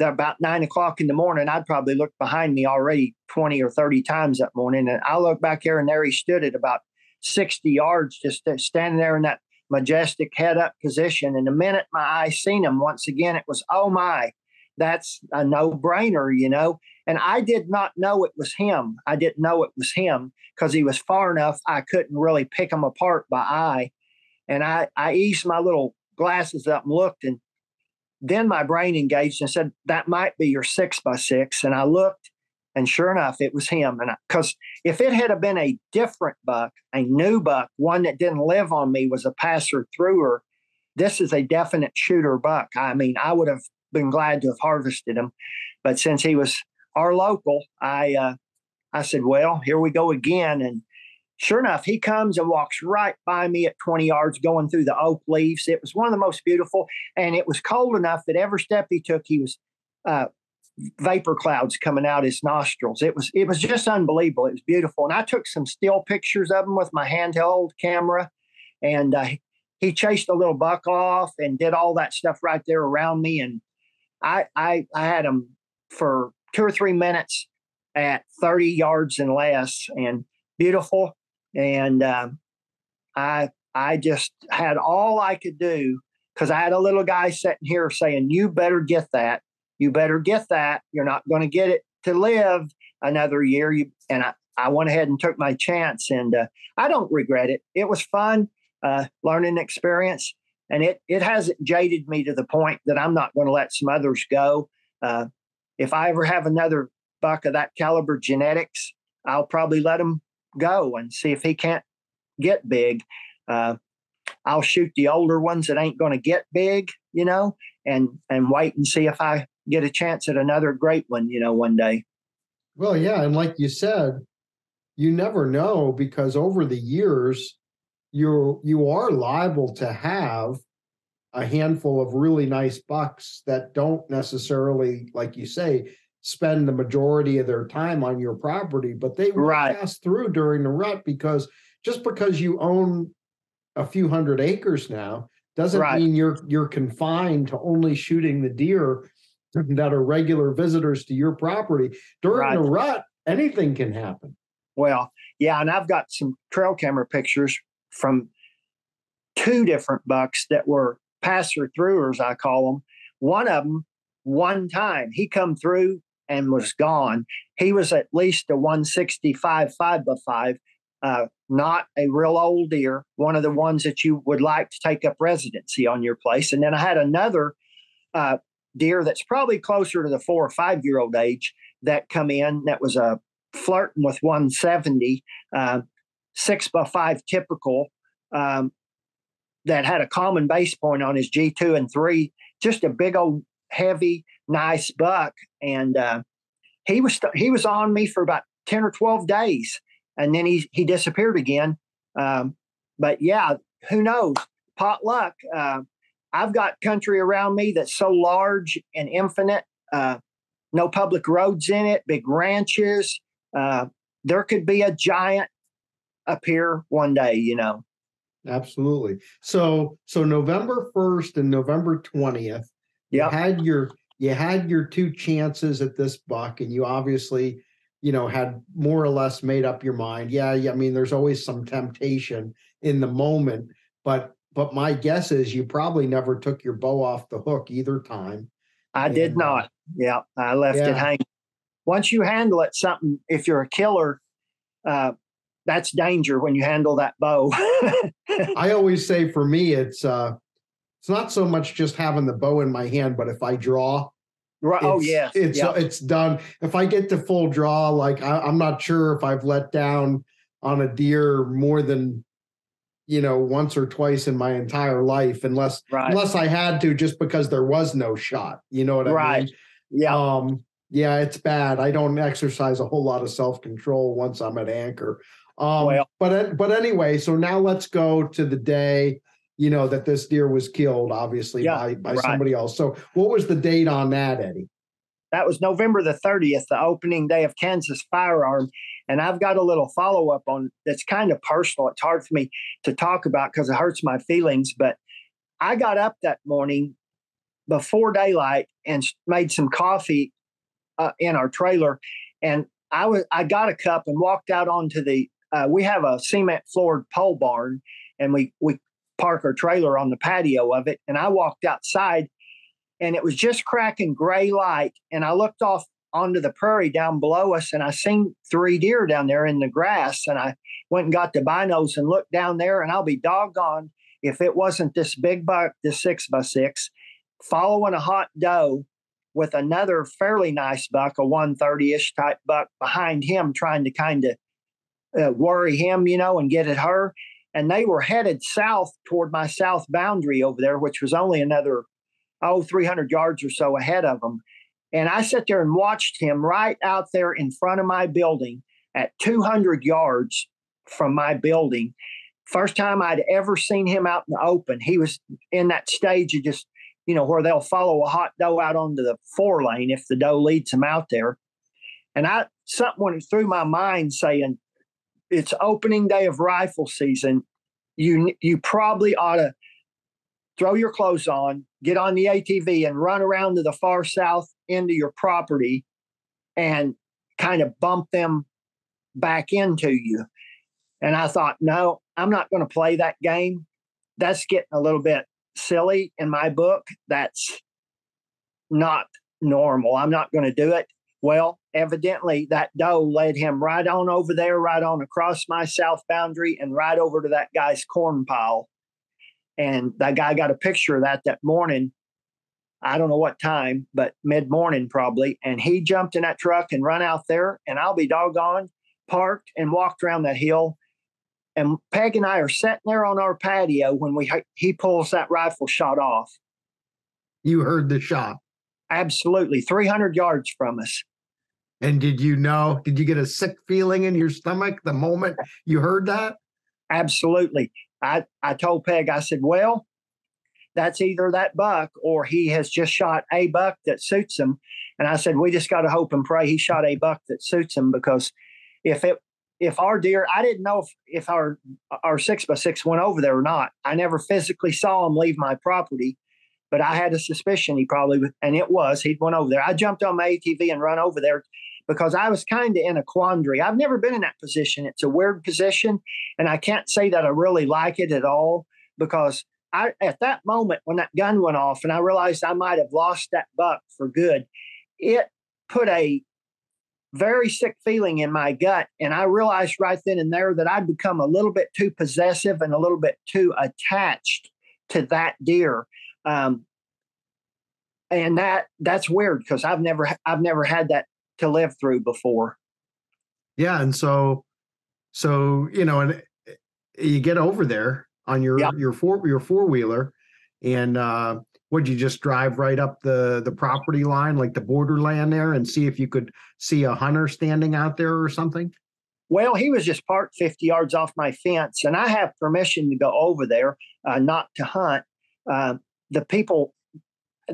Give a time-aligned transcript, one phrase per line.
[0.00, 4.02] about nine o'clock in the morning, I'd probably looked behind me already 20 or 30
[4.02, 4.88] times that morning.
[4.88, 6.80] And I looked back here and there he stood at about
[7.20, 11.36] 60 yards, just standing there in that majestic head up position.
[11.36, 14.32] And the minute my eye seen him, once again, it was, oh my,
[14.76, 16.80] that's a no brainer, you know.
[17.06, 18.96] And I did not know it was him.
[19.06, 22.72] I didn't know it was him because he was far enough I couldn't really pick
[22.72, 23.90] him apart by eye.
[24.48, 27.38] And I, I eased my little glasses up and looked, and
[28.20, 31.64] then my brain engaged and said, That might be your six by six.
[31.64, 32.30] And I looked,
[32.80, 34.00] and sure enough, it was him.
[34.00, 38.46] And because if it had been a different buck, a new buck, one that didn't
[38.46, 40.42] live on me, was a passer througher,
[40.96, 42.68] this is a definite shooter buck.
[42.74, 43.60] I mean, I would have
[43.92, 45.30] been glad to have harvested him.
[45.84, 46.56] But since he was
[46.96, 48.36] our local, I uh,
[48.94, 50.62] I said, Well, here we go again.
[50.62, 50.80] And
[51.36, 54.98] sure enough, he comes and walks right by me at 20 yards going through the
[54.98, 55.68] oak leaves.
[55.68, 58.86] It was one of the most beautiful, and it was cold enough that every step
[58.88, 59.58] he took, he was
[60.08, 60.28] uh,
[61.00, 63.02] vapor clouds coming out his nostrils.
[63.02, 64.46] It was it was just unbelievable.
[64.46, 68.30] It was beautiful, and I took some still pictures of him with my handheld camera,
[68.82, 69.28] and uh,
[69.78, 73.40] he chased a little buck off and did all that stuff right there around me,
[73.40, 73.60] and
[74.22, 75.50] I I I had him
[75.90, 77.48] for two or three minutes
[77.94, 80.24] at 30 yards and less, and
[80.58, 81.16] beautiful,
[81.54, 82.38] and um,
[83.16, 86.00] I I just had all I could do
[86.34, 89.42] because I had a little guy sitting here saying, "You better get that.
[89.80, 90.82] You better get that.
[90.92, 92.70] You're not going to get it to live
[93.02, 96.46] another year." You and I, I went ahead and took my chance, and uh,
[96.76, 97.62] I don't regret it.
[97.74, 98.48] It was fun,
[98.84, 100.32] uh, learning experience,
[100.70, 103.72] and it it hasn't jaded me to the point that I'm not going to let
[103.72, 104.68] some others go.
[105.02, 105.26] Uh,
[105.78, 106.90] if I ever have another
[107.22, 108.92] buck of that caliber genetics,
[109.26, 110.20] I'll probably let him
[110.58, 111.84] go and see if he can't
[112.40, 113.02] get big.
[113.48, 113.76] Uh,
[114.44, 118.50] I'll shoot the older ones that ain't going to get big, you know, and and
[118.50, 121.76] wait and see if I get a chance at another great one, you know, one
[121.76, 122.04] day.
[122.76, 124.20] Well, yeah, and like you said,
[124.96, 127.58] you never know because over the years,
[128.12, 130.56] you you are liable to have
[131.32, 137.38] a handful of really nice bucks that don't necessarily, like you say, spend the majority
[137.38, 139.78] of their time on your property, but they will Right.
[139.78, 141.48] pass through during the rut because
[141.84, 143.14] just because you own
[143.76, 146.00] a few hundred acres now doesn't Right.
[146.00, 149.08] mean you're you're confined to only shooting the deer
[149.54, 151.96] that are regular visitors to your property.
[152.22, 154.36] During the rut, anything can happen.
[154.76, 157.58] Well, yeah, and I've got some trail camera pictures
[157.90, 158.28] from
[159.36, 162.82] two different bucks that were passer throughers, I call them.
[163.18, 163.84] One of them,
[164.22, 167.26] one time, he come through and was gone.
[167.56, 170.56] He was at least a 165 five by five,
[171.02, 174.78] uh, not a real old deer, one of the ones that you would like to
[174.82, 176.52] take up residency on your place.
[176.52, 177.54] And then I had another
[178.14, 178.38] uh,
[178.76, 182.64] deer that's probably closer to the four or five year old age that come in
[182.66, 183.20] that was a
[183.52, 185.24] flirting with 170,
[185.56, 185.80] uh,
[186.34, 187.88] six by five typical,
[188.34, 188.72] um,
[189.64, 193.42] that had a common base point on his G2 and three, just a big old
[193.70, 195.34] heavy, nice buck.
[195.62, 196.22] And uh,
[196.86, 199.80] he was he was on me for about 10 or 12 days
[200.20, 201.78] and then he, he disappeared again.
[202.18, 202.56] Um,
[202.98, 203.54] but yeah,
[203.88, 204.36] who knows?
[204.76, 205.34] Pot luck.
[205.54, 205.80] Uh,
[206.32, 209.64] I've got country around me that's so large and infinite.
[209.92, 210.18] Uh,
[210.72, 213.20] no public roads in it, big ranches.
[213.56, 213.86] Uh,
[214.24, 215.48] there could be a giant
[216.26, 217.84] up here one day, you know.
[218.46, 219.18] Absolutely.
[219.42, 222.64] So so November 1st and November 20th,
[223.10, 223.32] you Yep.
[223.32, 227.62] had your you had your two chances at this buck, and you obviously,
[228.02, 230.30] you know, had more or less made up your mind.
[230.30, 230.72] Yeah, yeah.
[230.72, 233.70] I mean, there's always some temptation in the moment,
[234.04, 238.00] but but my guess is you probably never took your bow off the hook either
[238.00, 238.50] time.
[238.94, 239.70] I did And, uh, not.
[239.96, 240.90] Yeah, I left yeah.
[240.90, 241.26] it hanging.
[241.84, 244.20] Once you handle it, something, if you're a killer,
[244.84, 245.12] uh,
[245.66, 247.50] that's danger when you handle that bow.
[248.56, 250.36] I always say for me, it's uh
[251.00, 254.10] it's not so much just having the bow in my hand, but if I draw,
[254.60, 254.82] right.
[254.82, 255.32] Oh, yes.
[255.34, 255.72] it's yeah.
[255.74, 256.38] it's done.
[256.60, 260.24] If I get to full draw, like I, I'm not sure if I've let down
[260.62, 262.24] on a deer more than
[263.10, 266.12] you know once or twice in my entire life, unless right.
[266.12, 268.60] unless I had to, just because there was no shot.
[268.70, 269.44] You know what I Right.
[269.46, 269.54] mean?
[269.90, 270.14] Yeah.
[270.16, 271.80] Um, yeah, it's bad.
[271.80, 275.20] I don't exercise a whole lot of self control once I'm at anchor.
[275.58, 279.20] Um, Well- but but anyway, so now let's go to the day
[279.56, 282.20] you know that this deer was killed, obviously Yeah, by by right.
[282.24, 282.76] somebody else.
[282.76, 284.68] So what was the date on that, Eddie?
[285.32, 288.68] that was November the 30th, the opening day of Kansas Firearm.
[289.10, 291.88] And I've got a little follow up on that's kind of personal.
[291.88, 292.48] It's hard for me
[292.84, 294.72] to talk about because it hurts my feelings.
[294.78, 294.96] But
[295.60, 296.94] I got up that morning
[297.68, 300.32] before daylight and made some coffee
[300.96, 301.98] uh, in our trailer.
[302.40, 305.28] And I was I got a cup and walked out onto the.
[305.50, 307.82] Uh, we have a cement floored pole barn,
[308.20, 308.78] and we we
[309.18, 311.00] park our trailer on the patio of it.
[311.08, 312.28] And I walked outside
[313.00, 314.92] and it was just cracking gray light.
[315.10, 319.06] And I looked off onto the prairie down below us, and I seen three deer
[319.06, 320.26] down there in the grass.
[320.26, 320.54] And I
[320.90, 323.90] went and got the binos and looked down there, and I'll be doggone
[324.22, 326.90] if it wasn't this big buck, this six by six,
[327.42, 328.84] following a hot doe
[329.34, 334.24] with another fairly nice buck, a 130 ish type buck behind him, trying to kind
[334.24, 334.36] of
[335.20, 337.14] uh, worry him, you know, and get at her.
[337.54, 341.84] And they were headed south toward my south boundary over there, which was only another
[342.42, 344.40] oh, 300 yards or so ahead of him.
[344.92, 348.62] And I sat there and watched him right out there in front of my building
[348.94, 350.48] at 200 yards
[350.86, 351.94] from my building.
[352.44, 354.80] First time I'd ever seen him out in the open.
[354.80, 355.20] He was
[355.52, 356.66] in that stage of just,
[357.06, 360.16] you know, where they'll follow a hot doe out onto the four lane if the
[360.16, 361.38] doe leads him out there.
[362.16, 364.58] And I something went through my mind saying,
[365.30, 367.44] it's opening day of rifle season.
[367.96, 369.54] You you probably ought to
[370.58, 374.52] throw your clothes on, get on the ATV, and run around to the far south
[374.70, 375.84] into your property
[376.56, 376.94] and
[377.38, 378.46] kind of bump them
[379.14, 380.24] back into you.
[381.00, 383.66] And I thought, no, I'm not going to play that game.
[384.18, 385.24] That's getting a little bit
[385.56, 386.86] silly in my book.
[387.08, 387.60] That's
[388.70, 389.06] not
[389.40, 389.96] normal.
[389.96, 390.86] I'm not going to do it.
[391.22, 396.02] Well, evidently, that doe led him right on over there, right on across my south
[396.08, 398.68] boundary, and right over to that guy's corn pile.
[399.58, 401.92] And that guy got a picture of that that morning.
[402.82, 405.38] I don't know what time, but mid morning probably.
[405.44, 407.60] And he jumped in that truck and run out there.
[407.66, 408.70] And I'll be doggone,
[409.08, 410.76] parked and walked around that hill.
[411.56, 415.30] And Peg and I are sitting there on our patio when we he pulls that
[415.30, 416.30] rifle shot off.
[417.42, 418.36] You heard the shot.
[418.90, 421.02] Absolutely, 300 yards from us.
[421.80, 425.36] And did you know, did you get a sick feeling in your stomach the moment
[425.64, 426.36] you heard that?
[426.90, 427.72] Absolutely.
[428.02, 429.86] I, I told Peg, I said, well,
[430.74, 434.58] that's either that buck or he has just shot a buck that suits him.
[434.98, 437.42] And I said, we just got to hope and pray he shot a buck that
[437.42, 438.32] suits him because
[438.84, 439.18] if it
[439.58, 441.58] if our deer, I didn't know if, if our
[442.02, 443.72] our six by six went over there or not.
[443.84, 446.16] I never physically saw him leave my property,
[446.70, 449.62] but I had a suspicion he probably and it was he'd went over there.
[449.62, 451.44] I jumped on my ATV and run over there
[451.86, 453.60] because I was kind of in a quandary.
[453.60, 454.86] I've never been in that position.
[454.86, 456.00] It's a weird position,
[456.38, 458.66] and I can't say that I really like it at all
[458.96, 462.78] because I at that moment when that gun went off and I realized I might
[462.78, 464.46] have lost that buck for good,
[464.98, 465.26] it
[465.68, 466.22] put a
[467.12, 468.88] very sick feeling in my gut.
[469.00, 472.60] And I realized right then and there that I'd become a little bit too possessive
[472.60, 474.50] and a little bit too attached
[474.90, 475.86] to that deer.
[476.24, 476.66] Um,
[478.10, 481.06] and that that's weird because I've never I've never had that
[481.38, 482.56] to live through before.
[483.56, 484.44] Yeah, and so
[485.12, 486.52] so you know, and eh,
[486.98, 488.74] you get over there on your yep.
[488.78, 490.12] your four your four wheeler,
[490.62, 495.32] and uh, would you just drive right up the the property line, like the borderland
[495.32, 498.72] there, and see if you could see a hunter standing out there or something?
[499.28, 502.96] Well, he was just parked 50 yards off my fence, and I have permission to
[502.96, 505.04] go over there, uh, not to hunt.
[505.50, 505.74] Uh,
[506.10, 506.74] the people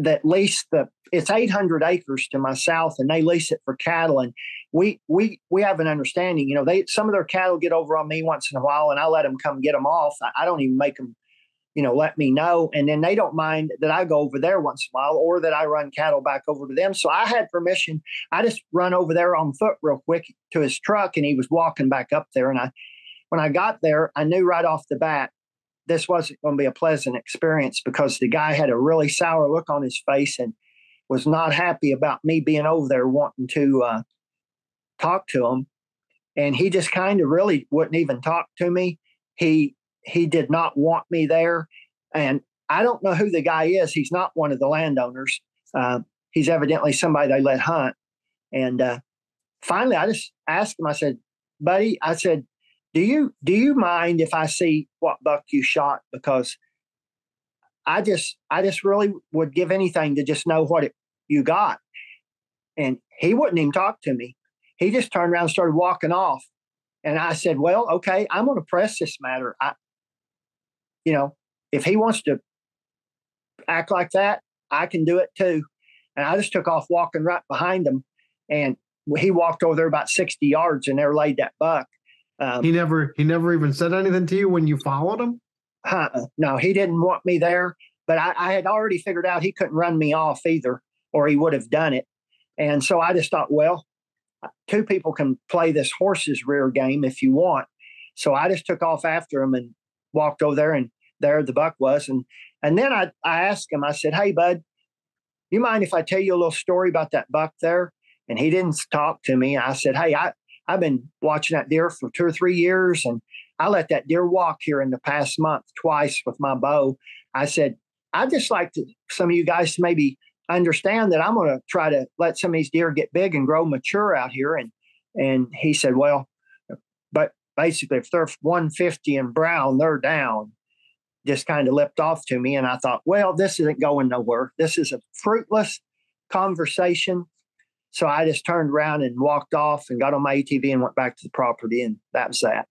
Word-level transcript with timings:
that 0.03 0.25
lease 0.25 0.65
the 0.71 0.89
it's 1.13 1.31
800 1.31 1.85
acres 1.85 2.27
to 2.33 2.39
my 2.39 2.55
south, 2.55 2.97
and 2.99 3.09
they 3.09 3.23
lease 3.23 3.53
it 3.53 3.61
for 3.65 3.77
cattle. 3.77 4.21
And 4.21 4.33
we 4.73 5.01
we 5.09 5.41
we 5.51 5.63
have 5.63 5.81
an 5.81 5.87
understanding. 5.87 6.49
You 6.49 6.57
know, 6.57 6.65
they 6.65 6.85
some 6.87 7.09
of 7.09 7.13
their 7.13 7.25
cattle 7.25 7.59
get 7.59 7.73
over 7.73 7.97
on 7.97 8.09
me 8.09 8.23
once 8.23 8.51
in 8.53 8.59
a 8.59 8.63
while, 8.63 8.91
and 8.91 8.99
I 8.99 9.07
let 9.07 9.23
them 9.23 9.37
come 9.39 9.61
get 9.61 9.73
them 9.73 9.87
off. 9.87 10.17
I, 10.23 10.43
I 10.43 10.45
don't 10.45 10.61
even 10.61 10.77
make 10.77 10.97
them 10.97 11.15
you 11.77 11.83
know, 11.83 11.95
let 11.95 12.17
me 12.17 12.31
know. 12.31 12.71
And 12.73 12.89
then 12.89 13.03
they 13.03 13.15
don't 13.15 13.35
mind 13.35 13.71
that 13.81 13.91
I 13.91 14.07
go 14.07 14.21
over 14.21 14.39
there 14.41 14.61
once 14.61 14.89
in 14.91 14.97
a 14.97 14.99
while 14.99 15.17
or 15.17 15.41
that 15.41 15.53
I 15.53 15.67
run 15.67 15.91
cattle 15.91 16.23
back 16.23 16.43
over 16.49 16.67
to 16.67 16.75
them. 16.75 16.95
So 16.95 17.11
I 17.11 17.27
had 17.27 17.51
permission. 17.51 18.03
I 18.33 18.43
just 18.43 18.63
run 18.73 18.95
over 18.95 19.13
there 19.13 19.37
on 19.37 19.53
foot 19.53 19.77
real 19.83 20.01
quick 20.07 20.25
to 20.55 20.61
his 20.61 20.81
truck 20.81 21.19
and 21.19 21.27
he 21.27 21.35
was 21.35 21.49
walking 21.51 21.91
back 21.91 22.15
up 22.15 22.29
there. 22.35 22.51
And 22.51 22.59
I, 22.59 22.71
when 23.29 23.43
I 23.43 23.51
got 23.51 23.81
there, 23.83 24.11
I 24.17 24.25
knew 24.25 24.43
right 24.47 24.65
off 24.65 24.89
the 24.89 24.97
bat 24.97 25.31
this 25.87 26.09
wasn't 26.09 26.41
going 26.43 26.57
to 26.57 26.61
be 26.61 26.67
a 26.67 26.73
pleasant 26.73 27.17
experience 27.17 27.81
because 27.85 28.19
the 28.19 28.29
guy 28.29 28.53
had 28.53 28.71
a 28.71 28.77
really 28.77 29.09
sour 29.09 29.51
look 29.51 29.71
on 29.71 29.83
his 29.83 30.03
face 30.07 30.39
and 30.39 30.53
was 31.09 31.27
not 31.27 31.53
happy 31.53 31.93
about 31.93 32.25
me 32.25 32.41
being 32.41 32.67
over 32.67 32.89
there 32.89 33.07
wanting 33.07 33.47
to 33.49 33.83
uh, 33.83 34.03
talk 34.99 35.27
to 35.29 35.47
him. 35.47 35.67
And 36.37 36.55
he 36.55 36.71
just 36.71 36.91
kind 36.91 37.21
of 37.21 37.29
really 37.29 37.67
wouldn't 37.71 37.97
even 37.97 38.21
talk 38.21 38.47
to 38.59 38.71
me. 38.71 38.99
He 39.37 39.75
he 40.05 40.27
did 40.27 40.51
not 40.51 40.77
want 40.77 41.05
me 41.11 41.27
there. 41.27 41.69
And 42.15 42.41
I 42.69 42.83
don't 42.83 43.03
know 43.03 43.15
who 43.15 43.31
the 43.31 43.43
guy 43.43 43.65
is. 43.65 43.93
He's 43.93 44.13
not 44.13 44.31
one 44.35 44.53
of 44.53 44.59
the 44.59 44.69
landowners. 44.69 45.41
Uh, 45.75 46.01
he's 46.31 46.49
evidently 46.49 46.93
somebody 46.93 47.29
they 47.29 47.41
let 47.41 47.61
hunt. 47.61 47.97
And 48.53 48.81
uh, 48.81 49.01
finally, 49.63 49.97
I 49.97 50.07
just 50.07 50.33
asked 50.49 50.79
him. 50.79 50.87
I 50.87 50.93
said, 50.93 51.19
"Buddy," 51.61 51.99
I 52.03 52.15
said, 52.15 52.45
"Do 52.97 53.03
you 53.03 53.35
do 53.45 53.53
you 53.53 53.75
mind 53.75 54.23
if 54.23 54.33
I 54.33 54.47
see 54.47 54.89
what 55.01 55.19
buck 55.23 55.45
you 55.53 55.63
shot? 55.63 56.01
Because 56.11 56.57
I 57.87 58.01
just 58.01 58.39
I 58.51 58.63
just 58.63 58.85
really 58.85 59.13
would 59.33 59.55
give 59.55 59.71
anything 59.71 60.15
to 60.15 60.25
just 60.25 60.47
know 60.47 60.65
what 60.65 60.85
it, 60.85 60.95
you 61.29 61.43
got." 61.43 61.79
And 62.79 62.97
he 63.19 63.35
wouldn't 63.35 63.59
even 63.59 63.73
talk 63.73 63.99
to 64.05 64.15
me. 64.15 64.35
He 64.79 64.91
just 64.91 65.13
turned 65.13 65.31
around 65.31 65.43
and 65.43 65.51
started 65.51 65.75
walking 65.75 66.11
off. 66.11 66.43
And 67.05 67.19
I 67.19 67.35
said, 67.35 67.59
"Well, 67.59 67.87
okay, 67.97 68.27
I'm 68.31 68.47
to 68.47 68.63
press 68.67 68.99
this 68.99 69.19
matter. 69.21 69.57
I, 69.61 69.75
you 71.05 71.13
know, 71.13 71.37
if 71.73 71.85
he 71.85 71.97
wants 71.97 72.23
to 72.23 72.39
act 73.69 73.91
like 73.91 74.13
that, 74.13 74.41
I 74.71 74.87
can 74.87 75.05
do 75.05 75.19
it 75.19 75.29
too. 75.37 75.65
And 76.17 76.25
I 76.25 76.39
just 76.39 76.51
took 76.51 76.67
off 76.67 76.87
walking 76.89 77.25
right 77.25 77.43
behind 77.47 77.87
him. 77.87 78.05
And 78.49 78.79
he 79.19 79.31
walked 79.31 79.63
over 79.63 79.77
there 79.77 79.87
about 79.87 80.09
60 80.09 80.47
yards 80.47 80.89
and 80.89 80.99
there 80.99 81.15
laid 81.15 81.37
that 81.37 81.53
buck. 81.61 81.87
Um, 82.39 82.63
he 82.63 82.71
never 82.71 83.15
he 83.17 83.25
never 83.25 83.55
even 83.55 83.73
said 83.73 83.95
anything 83.95 84.27
to 84.27 84.37
you 84.37 84.49
when 84.49 84.67
you 84.67 84.77
followed 84.79 85.21
him? 85.21 85.41
Uh-uh. 85.91 86.27
No, 86.37 86.57
he 86.57 86.73
didn't 86.73 87.01
want 87.01 87.25
me 87.25 87.39
there. 87.39 87.77
But 88.07 88.19
I, 88.19 88.35
I 88.37 88.53
had 88.53 88.67
already 88.67 88.99
figured 88.99 89.27
out 89.27 89.43
he 89.43 89.53
couldn't 89.53 89.75
run 89.75 89.99
me 89.99 90.13
off 90.13 90.45
either, 90.47 90.81
or 91.13 91.27
he 91.27 91.37
would 91.37 91.53
have 91.53 91.71
done 91.71 91.93
it. 91.93 92.07
And 92.59 92.83
so 92.83 93.01
I 93.01 93.13
just 93.13 93.31
thought, 93.31 93.53
well, 93.53 93.85
two 94.69 94.85
people 94.85 95.13
can 95.13 95.39
play 95.51 95.73
this 95.73 95.93
horse's 95.99 96.47
rear 96.47 96.71
game 96.71 97.05
if 97.05 97.23
you 97.23 97.33
want. 97.33 97.67
So 98.15 98.35
I 98.35 98.49
just 98.49 98.67
took 98.67 98.83
off 98.83 99.05
after 99.05 99.43
him 99.43 99.55
and 99.55 99.75
walked 100.13 100.43
over 100.43 100.55
there 100.55 100.73
and 100.73 100.91
there 101.21 101.43
the 101.43 101.53
buck 101.53 101.75
was. 101.79 102.09
And 102.09 102.25
and 102.63 102.79
then 102.79 102.93
I, 102.93 103.11
I 103.25 103.43
asked 103.43 103.73
him, 103.73 103.85
I 103.85 103.93
said, 103.93 104.15
Hey 104.15 104.33
bud, 104.33 104.63
you 105.51 105.61
mind 105.61 105.83
if 105.83 105.95
I 105.95 106.03
tell 106.03 106.21
you 106.21 106.35
a 106.35 106.37
little 106.37 106.51
story 106.51 106.89
about 106.89 107.11
that 107.11 107.31
buck 107.31 107.53
there? 107.61 107.93
And 108.29 108.39
he 108.39 108.51
didn't 108.51 108.77
talk 108.91 109.23
to 109.25 109.37
me. 109.37 109.57
I 109.57 109.73
said, 109.75 109.97
Hey, 109.97 110.15
I, 110.15 110.33
I've 110.69 110.81
been 110.81 111.09
watching 111.23 111.57
that 111.57 111.69
deer 111.69 111.91
for 111.91 112.11
two 112.11 112.25
or 112.25 112.33
three 112.33 112.57
years 112.57 113.05
and 113.05 113.21
I 113.59 113.69
let 113.69 113.89
that 113.89 114.09
deer 114.09 114.27
walk 114.27 114.59
here 114.61 114.83
in 114.83 114.91
the 114.91 114.99
past 114.99 115.39
month 115.39 115.65
twice 115.81 116.21
with 116.27 116.37
my 116.39 116.55
bow. 116.55 116.97
I 117.35 117.47
said, 117.47 117.77
I'd 118.13 118.31
just 118.31 118.51
like 118.51 118.73
to 118.73 118.85
some 119.11 119.31
of 119.31 119.37
you 119.37 119.45
guys 119.45 119.75
to 119.75 119.83
maybe 119.83 120.19
understand 120.51 121.13
that 121.13 121.25
I'm 121.25 121.35
going 121.35 121.49
to 121.49 121.63
try 121.69 121.91
to 121.91 122.07
let 122.19 122.39
some 122.39 122.51
of 122.51 122.55
these 122.55 122.71
deer 122.71 122.91
get 122.91 123.13
big 123.13 123.35
and 123.35 123.47
grow 123.47 123.65
mature 123.65 124.15
out 124.15 124.33
here. 124.33 124.55
And 124.55 124.71
and 125.15 125.49
he 125.55 125.73
said, 125.73 125.97
well, 125.97 126.29
but 127.13 127.33
basically, 127.57 127.99
if 127.99 128.11
they're 128.11 128.29
150 128.43 129.17
and 129.17 129.33
brown, 129.33 129.79
they're 129.79 129.99
down 129.99 130.53
just 131.27 131.47
kind 131.47 131.69
of 131.69 131.75
leapt 131.75 132.01
off 132.01 132.25
to 132.27 132.39
me. 132.39 132.57
And 132.57 132.67
I 132.67 132.79
thought, 132.79 133.03
well, 133.05 133.35
this 133.35 133.61
isn't 133.61 133.81
going 133.81 134.09
nowhere. 134.09 134.53
This 134.59 134.79
is 134.79 134.93
a 134.93 135.01
fruitless 135.13 135.81
conversation. 136.31 137.25
So 137.97 138.07
I 138.07 138.27
just 138.27 138.45
turned 138.45 138.69
around 138.69 139.01
and 139.01 139.19
walked 139.19 139.55
off 139.55 139.87
and 139.89 139.99
got 139.99 140.13
on 140.13 140.23
my 140.23 140.37
ATV 140.37 140.71
and 140.71 140.83
went 140.83 140.95
back 140.95 141.17
to 141.17 141.23
the 141.23 141.31
property. 141.31 141.81
And 141.81 141.97
that 142.13 142.29
was 142.29 142.41
that. 142.41 142.69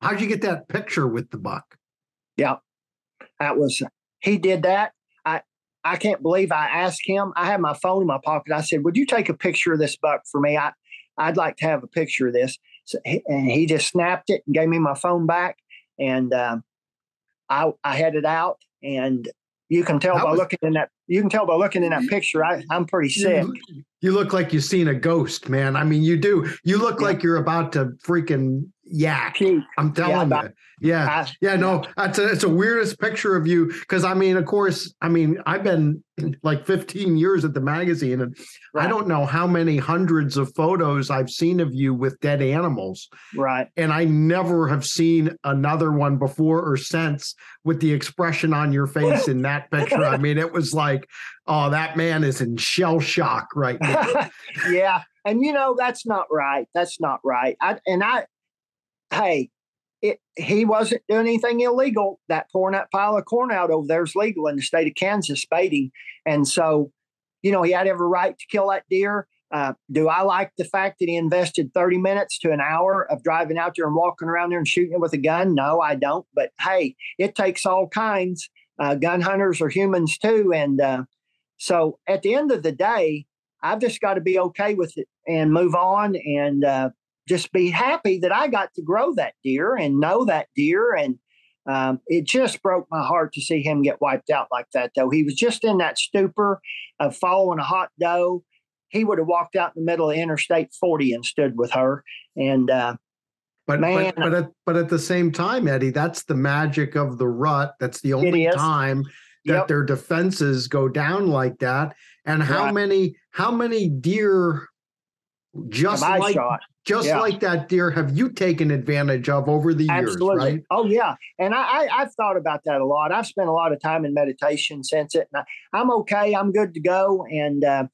How'd 0.00 0.22
you 0.22 0.26
get 0.26 0.40
that 0.40 0.68
picture 0.68 1.06
with 1.06 1.30
the 1.30 1.36
buck? 1.36 1.76
Yeah, 2.38 2.56
that 3.40 3.58
was, 3.58 3.82
he 4.20 4.38
did 4.38 4.62
that. 4.62 4.92
I, 5.26 5.42
I 5.84 5.96
can't 5.96 6.22
believe 6.22 6.50
I 6.50 6.66
asked 6.66 7.02
him. 7.04 7.34
I 7.36 7.44
had 7.44 7.60
my 7.60 7.74
phone 7.74 8.00
in 8.00 8.06
my 8.06 8.18
pocket. 8.24 8.54
I 8.54 8.62
said, 8.62 8.84
would 8.84 8.96
you 8.96 9.04
take 9.04 9.28
a 9.28 9.34
picture 9.34 9.74
of 9.74 9.80
this 9.80 9.98
buck 9.98 10.22
for 10.32 10.40
me? 10.40 10.56
I, 10.56 10.72
I'd 11.18 11.36
like 11.36 11.58
to 11.58 11.66
have 11.66 11.84
a 11.84 11.88
picture 11.88 12.28
of 12.28 12.32
this. 12.32 12.56
So, 12.86 12.98
and 13.04 13.50
he 13.50 13.66
just 13.66 13.88
snapped 13.88 14.30
it 14.30 14.42
and 14.46 14.54
gave 14.54 14.68
me 14.70 14.78
my 14.78 14.94
phone 14.94 15.26
back. 15.26 15.58
And 15.98 16.32
um, 16.32 16.64
I, 17.50 17.70
I 17.84 17.96
headed 17.96 18.24
out 18.24 18.60
and 18.82 19.28
you 19.68 19.84
can 19.84 19.98
tell 19.98 20.14
that 20.14 20.24
by 20.24 20.30
was, 20.30 20.38
looking 20.38 20.58
in 20.62 20.72
that 20.74 20.90
you 21.06 21.20
can 21.20 21.30
tell 21.30 21.46
by 21.46 21.54
looking 21.54 21.82
in 21.82 21.90
that 21.90 22.06
picture 22.08 22.44
I, 22.44 22.62
i'm 22.70 22.86
pretty 22.86 23.08
sick. 23.08 23.44
you, 23.68 23.84
you 24.00 24.12
look 24.12 24.32
like 24.32 24.52
you've 24.52 24.64
seen 24.64 24.88
a 24.88 24.94
ghost 24.94 25.48
man. 25.48 25.74
I 25.74 25.82
mean 25.82 26.02
you 26.02 26.16
do. 26.16 26.48
You 26.64 26.78
look 26.78 27.00
yeah. 27.00 27.06
like 27.06 27.22
you're 27.22 27.36
about 27.36 27.72
to 27.72 27.86
freaking 28.06 28.68
yak 28.86 29.36
i'm 29.78 29.92
telling 29.92 30.30
yeah, 30.30 30.42
you 30.42 30.50
yeah, 30.78 31.26
yeah, 31.40 31.56
no, 31.56 31.84
it's 31.96 32.18
a, 32.18 32.28
it's 32.28 32.44
a 32.44 32.48
weirdest 32.50 33.00
picture 33.00 33.34
of 33.34 33.46
you 33.46 33.66
because 33.66 34.04
I 34.04 34.12
mean, 34.12 34.36
of 34.36 34.44
course, 34.44 34.92
I 35.00 35.08
mean, 35.08 35.38
I've 35.46 35.62
been 35.62 36.04
like 36.42 36.66
15 36.66 37.16
years 37.16 37.46
at 37.46 37.54
the 37.54 37.62
magazine, 37.62 38.20
and 38.20 38.36
right. 38.74 38.84
I 38.84 38.88
don't 38.88 39.08
know 39.08 39.24
how 39.24 39.46
many 39.46 39.78
hundreds 39.78 40.36
of 40.36 40.54
photos 40.54 41.08
I've 41.08 41.30
seen 41.30 41.60
of 41.60 41.74
you 41.74 41.94
with 41.94 42.20
dead 42.20 42.42
animals. 42.42 43.08
Right, 43.34 43.68
and 43.78 43.90
I 43.90 44.04
never 44.04 44.68
have 44.68 44.84
seen 44.84 45.34
another 45.44 45.92
one 45.92 46.18
before 46.18 46.62
or 46.70 46.76
since 46.76 47.34
with 47.64 47.80
the 47.80 47.92
expression 47.92 48.52
on 48.52 48.70
your 48.70 48.86
face 48.86 49.28
in 49.28 49.40
that 49.42 49.70
picture. 49.70 50.04
I 50.04 50.18
mean, 50.18 50.36
it 50.36 50.52
was 50.52 50.74
like, 50.74 51.08
oh, 51.46 51.70
that 51.70 51.96
man 51.96 52.22
is 52.22 52.42
in 52.42 52.58
shell 52.58 53.00
shock 53.00 53.48
right 53.56 53.80
now. 53.80 54.28
yeah, 54.70 55.04
and 55.24 55.42
you 55.42 55.54
know 55.54 55.74
that's 55.76 56.04
not 56.04 56.26
right. 56.30 56.68
That's 56.74 57.00
not 57.00 57.20
right. 57.24 57.56
I, 57.62 57.78
and 57.86 58.04
I, 58.04 58.26
hey 59.10 59.50
it, 60.02 60.20
he 60.36 60.64
wasn't 60.64 61.02
doing 61.08 61.26
anything 61.26 61.60
illegal. 61.60 62.20
That 62.28 62.50
pouring 62.52 62.74
that 62.74 62.90
pile 62.90 63.16
of 63.16 63.24
corn 63.24 63.50
out 63.50 63.70
over 63.70 63.86
there 63.86 64.04
is 64.04 64.14
legal 64.14 64.46
in 64.46 64.56
the 64.56 64.62
state 64.62 64.86
of 64.86 64.94
Kansas, 64.94 65.42
spading. 65.42 65.90
And 66.24 66.46
so, 66.46 66.92
you 67.42 67.50
know, 67.52 67.62
he 67.62 67.72
had 67.72 67.86
every 67.86 68.06
right 68.06 68.38
to 68.38 68.46
kill 68.50 68.68
that 68.70 68.84
deer. 68.90 69.26
Uh, 69.52 69.74
do 69.90 70.08
I 70.08 70.22
like 70.22 70.50
the 70.58 70.64
fact 70.64 70.98
that 70.98 71.08
he 71.08 71.16
invested 71.16 71.72
30 71.72 71.98
minutes 71.98 72.38
to 72.40 72.52
an 72.52 72.60
hour 72.60 73.10
of 73.10 73.22
driving 73.22 73.58
out 73.58 73.74
there 73.76 73.86
and 73.86 73.94
walking 73.94 74.28
around 74.28 74.50
there 74.50 74.58
and 74.58 74.66
shooting 74.66 74.94
it 74.94 75.00
with 75.00 75.12
a 75.12 75.18
gun? 75.18 75.54
No, 75.54 75.80
I 75.80 75.94
don't. 75.94 76.26
But 76.34 76.50
hey, 76.60 76.96
it 77.18 77.34
takes 77.34 77.64
all 77.64 77.88
kinds 77.88 78.48
Uh, 78.78 78.94
gun 78.94 79.22
hunters 79.22 79.62
are 79.62 79.70
humans 79.70 80.18
too, 80.18 80.52
and 80.52 80.80
uh, 80.82 81.02
so 81.56 81.98
at 82.06 82.20
the 82.20 82.34
end 82.34 82.52
of 82.52 82.62
the 82.62 82.72
day, 82.72 83.24
I've 83.62 83.80
just 83.80 84.02
got 84.02 84.14
to 84.14 84.20
be 84.20 84.38
okay 84.38 84.74
with 84.74 84.98
it 84.98 85.08
and 85.26 85.50
move 85.50 85.74
on 85.74 86.14
and 86.14 86.62
uh, 86.62 86.90
just 87.28 87.52
be 87.52 87.70
happy 87.70 88.18
that 88.20 88.32
I 88.32 88.48
got 88.48 88.72
to 88.74 88.82
grow 88.82 89.14
that 89.14 89.34
deer 89.42 89.74
and 89.74 89.98
know 90.00 90.24
that 90.26 90.48
deer. 90.54 90.94
And 90.94 91.18
um, 91.68 92.00
it 92.06 92.24
just 92.24 92.62
broke 92.62 92.86
my 92.90 93.04
heart 93.04 93.32
to 93.34 93.40
see 93.40 93.62
him 93.62 93.82
get 93.82 94.00
wiped 94.00 94.30
out 94.30 94.48
like 94.52 94.66
that, 94.74 94.92
though. 94.94 95.10
He 95.10 95.24
was 95.24 95.34
just 95.34 95.64
in 95.64 95.78
that 95.78 95.98
stupor 95.98 96.60
of 97.00 97.16
following 97.16 97.58
a 97.58 97.64
hot 97.64 97.90
doe. 98.00 98.44
He 98.88 99.02
would 99.02 99.18
have 99.18 99.26
walked 99.26 99.56
out 99.56 99.72
in 99.76 99.84
the 99.84 99.90
middle 99.90 100.10
of 100.10 100.16
Interstate 100.16 100.72
40 100.78 101.12
and 101.12 101.24
stood 101.26 101.58
with 101.58 101.72
her. 101.72 102.04
And, 102.36 102.70
uh, 102.70 102.96
but, 103.66 103.80
Man. 103.80 104.12
but 104.14 104.16
but 104.16 104.34
at 104.34 104.50
but 104.64 104.76
at 104.76 104.88
the 104.88 104.98
same 104.98 105.32
time, 105.32 105.66
Eddie, 105.66 105.90
that's 105.90 106.22
the 106.22 106.36
magic 106.36 106.94
of 106.94 107.18
the 107.18 107.26
rut. 107.26 107.74
That's 107.80 108.00
the 108.00 108.12
only 108.12 108.48
time 108.54 109.02
that 109.44 109.54
Yep. 109.54 109.66
their 109.66 109.82
defenses 109.82 110.68
go 110.68 110.88
down 110.88 111.26
like 111.26 111.58
that. 111.58 111.96
And 112.24 112.40
how 112.44 112.66
Right. 112.66 112.74
many 112.74 113.16
how 113.32 113.50
many 113.50 113.88
deer 113.88 114.68
just 115.68 116.02
like 116.02 116.34
shot. 116.34 116.60
Just 116.86 117.08
Yeah. 117.08 117.18
like 117.20 117.40
that 117.40 117.68
deer 117.68 117.90
have 117.90 118.16
you 118.16 118.30
taken 118.30 118.70
advantage 118.70 119.28
of 119.28 119.48
over 119.48 119.74
the 119.74 119.84
years, 119.84 120.12
Absolutely. 120.12 120.36
right? 120.52 120.62
Oh 120.70 120.86
yeah, 120.86 121.16
and 121.38 121.54
I, 121.54 121.60
I 121.62 121.88
I've 122.02 122.14
thought 122.14 122.36
about 122.36 122.60
that 122.64 122.80
a 122.80 122.86
lot. 122.86 123.12
I've 123.12 123.26
spent 123.26 123.48
a 123.48 123.52
lot 123.52 123.72
of 123.72 123.80
time 123.80 124.04
in 124.04 124.14
meditation 124.14 124.84
since 124.84 125.14
it. 125.14 125.28
And 125.32 125.42
I, 125.42 125.78
I'm 125.78 125.90
okay. 125.90 126.34
I'm 126.34 126.52
good 126.52 126.72
to 126.74 126.80
go. 126.80 127.26
And 127.28 127.64
uh, 127.64 127.84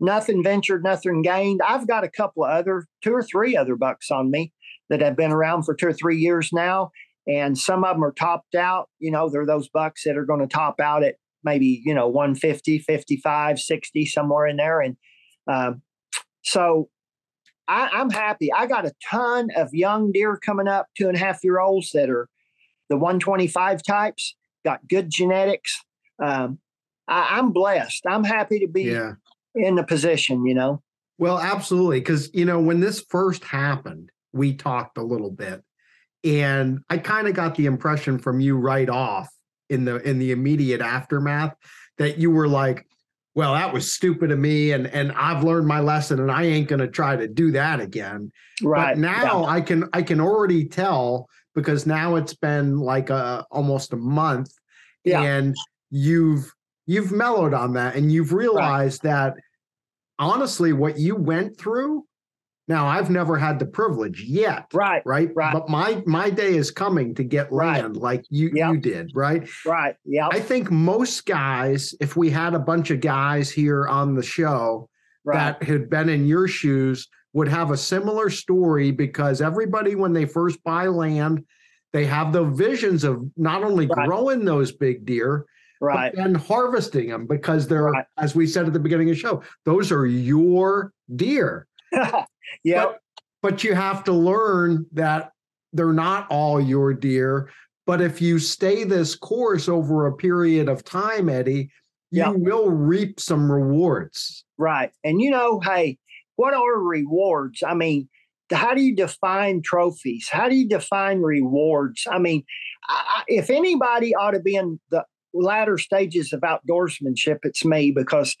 nothing 0.00 0.42
ventured, 0.42 0.84
nothing 0.84 1.22
gained. 1.22 1.60
I've 1.66 1.88
got 1.88 2.04
a 2.04 2.10
couple 2.10 2.44
of 2.44 2.50
other, 2.50 2.86
two 3.02 3.12
or 3.14 3.22
three 3.22 3.56
other 3.56 3.74
bucks 3.74 4.10
on 4.10 4.30
me 4.30 4.52
that 4.90 5.00
have 5.00 5.16
been 5.16 5.32
around 5.32 5.62
for 5.62 5.74
two 5.74 5.86
or 5.88 5.92
three 5.94 6.18
years 6.18 6.50
now, 6.52 6.90
and 7.26 7.56
some 7.56 7.84
of 7.84 7.94
them 7.96 8.04
are 8.04 8.12
topped 8.12 8.54
out. 8.54 8.90
You 8.98 9.10
know, 9.10 9.30
they're 9.30 9.46
those 9.46 9.68
bucks 9.70 10.02
that 10.04 10.18
are 10.18 10.26
going 10.26 10.40
to 10.40 10.46
top 10.46 10.78
out 10.78 11.02
at 11.02 11.14
maybe 11.42 11.80
you 11.86 11.94
know 11.94 12.06
150, 12.06 12.80
55, 12.80 13.58
60, 13.58 14.06
somewhere 14.06 14.46
in 14.46 14.56
there. 14.58 14.80
And 14.82 14.96
um, 15.50 15.82
so 16.44 16.90
I, 17.72 17.88
I'm 17.88 18.10
happy. 18.10 18.52
I 18.52 18.66
got 18.66 18.84
a 18.84 18.92
ton 19.10 19.48
of 19.56 19.72
young 19.72 20.12
deer 20.12 20.36
coming 20.36 20.68
up, 20.68 20.88
two 20.96 21.08
and 21.08 21.16
a 21.16 21.18
half 21.18 21.42
year 21.42 21.58
olds 21.58 21.90
that 21.92 22.10
are 22.10 22.28
the 22.90 22.98
125 22.98 23.82
types, 23.82 24.36
got 24.62 24.86
good 24.88 25.08
genetics. 25.10 25.80
Um, 26.22 26.58
I, 27.08 27.38
I'm 27.38 27.50
blessed. 27.52 28.02
I'm 28.06 28.24
happy 28.24 28.58
to 28.60 28.68
be 28.68 28.82
Yeah. 28.84 29.12
in 29.54 29.76
the 29.76 29.84
position, 29.84 30.44
you 30.44 30.54
know. 30.54 30.82
Well, 31.16 31.38
absolutely. 31.38 32.00
Because, 32.00 32.28
you 32.34 32.44
know, 32.44 32.60
when 32.60 32.80
this 32.80 33.00
first 33.08 33.42
happened, 33.44 34.10
we 34.32 34.52
talked 34.54 34.98
a 34.98 35.02
little 35.02 35.30
bit. 35.30 35.62
And 36.24 36.80
I 36.90 36.98
kind 36.98 37.26
of 37.26 37.34
got 37.34 37.54
the 37.54 37.64
impression 37.64 38.18
from 38.18 38.38
you 38.40 38.56
right 38.58 38.88
off 38.90 39.28
in 39.70 39.86
the 39.86 39.96
in 40.08 40.18
the 40.18 40.30
immediate 40.30 40.82
aftermath 40.82 41.54
that 41.96 42.18
you 42.18 42.30
were 42.30 42.48
like, 42.48 42.86
well, 43.34 43.54
that 43.54 43.72
was 43.72 43.92
stupid 43.92 44.30
of 44.30 44.38
me 44.38 44.72
and 44.72 44.86
and 44.88 45.12
I've 45.12 45.42
learned 45.42 45.66
my 45.66 45.80
lesson 45.80 46.20
and 46.20 46.30
I 46.30 46.44
ain't 46.44 46.68
gonna 46.68 46.88
try 46.88 47.16
to 47.16 47.26
do 47.26 47.50
that 47.52 47.80
again. 47.80 48.30
Right 48.62 48.94
But 48.94 48.98
now 48.98 49.44
I 49.44 49.60
can 49.60 49.88
I 49.92 50.02
can 50.02 50.20
already 50.20 50.66
tell 50.66 51.28
because 51.54 51.86
now 51.86 52.16
it's 52.16 52.34
been 52.34 52.78
like 52.78 53.10
a 53.10 53.46
almost 53.50 53.92
a 53.92 53.96
month 53.96 54.50
Yeah. 55.04 55.22
and 55.22 55.54
you've 55.90 56.52
you've 56.86 57.12
mellowed 57.12 57.54
on 57.54 57.72
that 57.74 57.94
and 57.96 58.12
you've 58.12 58.32
realized 58.32 59.02
that 59.02 59.34
honestly 60.18 60.72
what 60.72 60.98
you 60.98 61.16
went 61.16 61.58
through 61.58 62.04
now 62.72 62.86
I've 62.86 63.10
never 63.10 63.36
had 63.36 63.58
the 63.58 63.66
privilege 63.66 64.22
yet 64.22 64.66
Right, 64.72 65.02
right 65.04 65.30
Right. 65.34 65.52
but 65.52 65.68
my 65.68 66.02
my 66.06 66.30
day 66.30 66.54
is 66.56 66.70
coming 66.70 67.14
to 67.16 67.22
get 67.22 67.52
Right. 67.52 67.82
land 67.82 67.96
like 67.98 68.24
you 68.30 68.50
Yep. 68.54 68.72
you 68.72 68.78
did 68.80 69.10
right 69.14 69.46
right. 69.66 69.94
Yeah. 70.04 70.28
I 70.32 70.40
think 70.40 70.70
most 70.70 71.26
guys 71.26 71.94
if 72.00 72.16
we 72.16 72.30
had 72.30 72.54
a 72.54 72.58
bunch 72.58 72.90
of 72.90 73.00
guys 73.00 73.50
here 73.50 73.86
on 73.86 74.14
the 74.14 74.22
show 74.22 74.88
Right. 75.24 75.36
that 75.60 75.62
had 75.68 75.90
been 75.90 76.08
in 76.08 76.26
your 76.26 76.48
shoes 76.48 77.08
would 77.34 77.48
have 77.48 77.70
a 77.70 77.76
similar 77.76 78.28
story 78.30 78.90
because 78.90 79.40
everybody 79.40 79.94
when 79.94 80.12
they 80.14 80.24
first 80.24 80.62
buy 80.64 80.86
land 80.86 81.44
they 81.92 82.06
have 82.06 82.32
the 82.32 82.44
visions 82.44 83.04
of 83.04 83.22
not 83.36 83.62
only 83.62 83.86
Right. 83.86 84.06
growing 84.08 84.44
those 84.46 84.72
big 84.72 85.04
deer 85.04 85.44
right. 85.80 86.10
but 86.12 86.16
then 86.22 86.34
harvesting 86.34 87.08
them 87.10 87.26
because 87.26 87.68
they're 87.68 87.84
Right. 87.84 88.06
as 88.18 88.34
we 88.34 88.46
said 88.46 88.66
at 88.66 88.72
the 88.72 88.80
beginning 88.86 89.08
of 89.10 89.14
the 89.16 89.20
show 89.20 89.42
those 89.66 89.92
are 89.92 90.06
your 90.06 90.92
deer 91.16 91.66
yeah. 92.64 92.84
but, 92.84 92.98
but 93.42 93.64
you 93.64 93.74
have 93.74 94.04
to 94.04 94.12
learn 94.12 94.86
that 94.92 95.32
they're 95.72 95.92
not 95.92 96.26
all 96.30 96.60
your 96.60 96.92
deer 96.94 97.50
but 97.86 98.00
if 98.00 98.22
you 98.22 98.38
stay 98.38 98.84
this 98.84 99.14
course 99.16 99.68
over 99.68 100.06
a 100.06 100.16
period 100.16 100.68
of 100.68 100.84
time 100.84 101.28
eddie 101.28 101.70
you 102.10 102.20
Yeah. 102.20 102.30
will 102.30 102.70
reap 102.70 103.18
some 103.20 103.50
rewards 103.50 104.44
Right. 104.58 104.92
And 105.02 105.20
you 105.20 105.28
know, 105.30 105.58
hey, 105.58 105.98
what 106.36 106.54
are 106.54 106.78
rewards? 106.78 107.64
I 107.66 107.74
mean, 107.74 108.08
how 108.52 108.74
do 108.74 108.80
you 108.82 108.94
define 108.94 109.60
trophies? 109.60 110.28
How 110.30 110.48
do 110.48 110.54
you 110.54 110.68
define 110.68 111.20
rewards? 111.20 112.06
I 112.08 112.18
mean, 112.20 112.44
I, 112.88 113.02
I- 113.16 113.24
if 113.26 113.50
anybody 113.50 114.14
ought 114.14 114.32
to 114.32 114.40
be 114.40 114.54
in 114.54 114.78
the 114.92 115.04
latter 115.34 115.78
stages 115.78 116.32
of 116.32 116.42
outdoorsmanship, 116.42 117.38
it's 117.42 117.64
me 117.64 117.90
because 117.90 118.36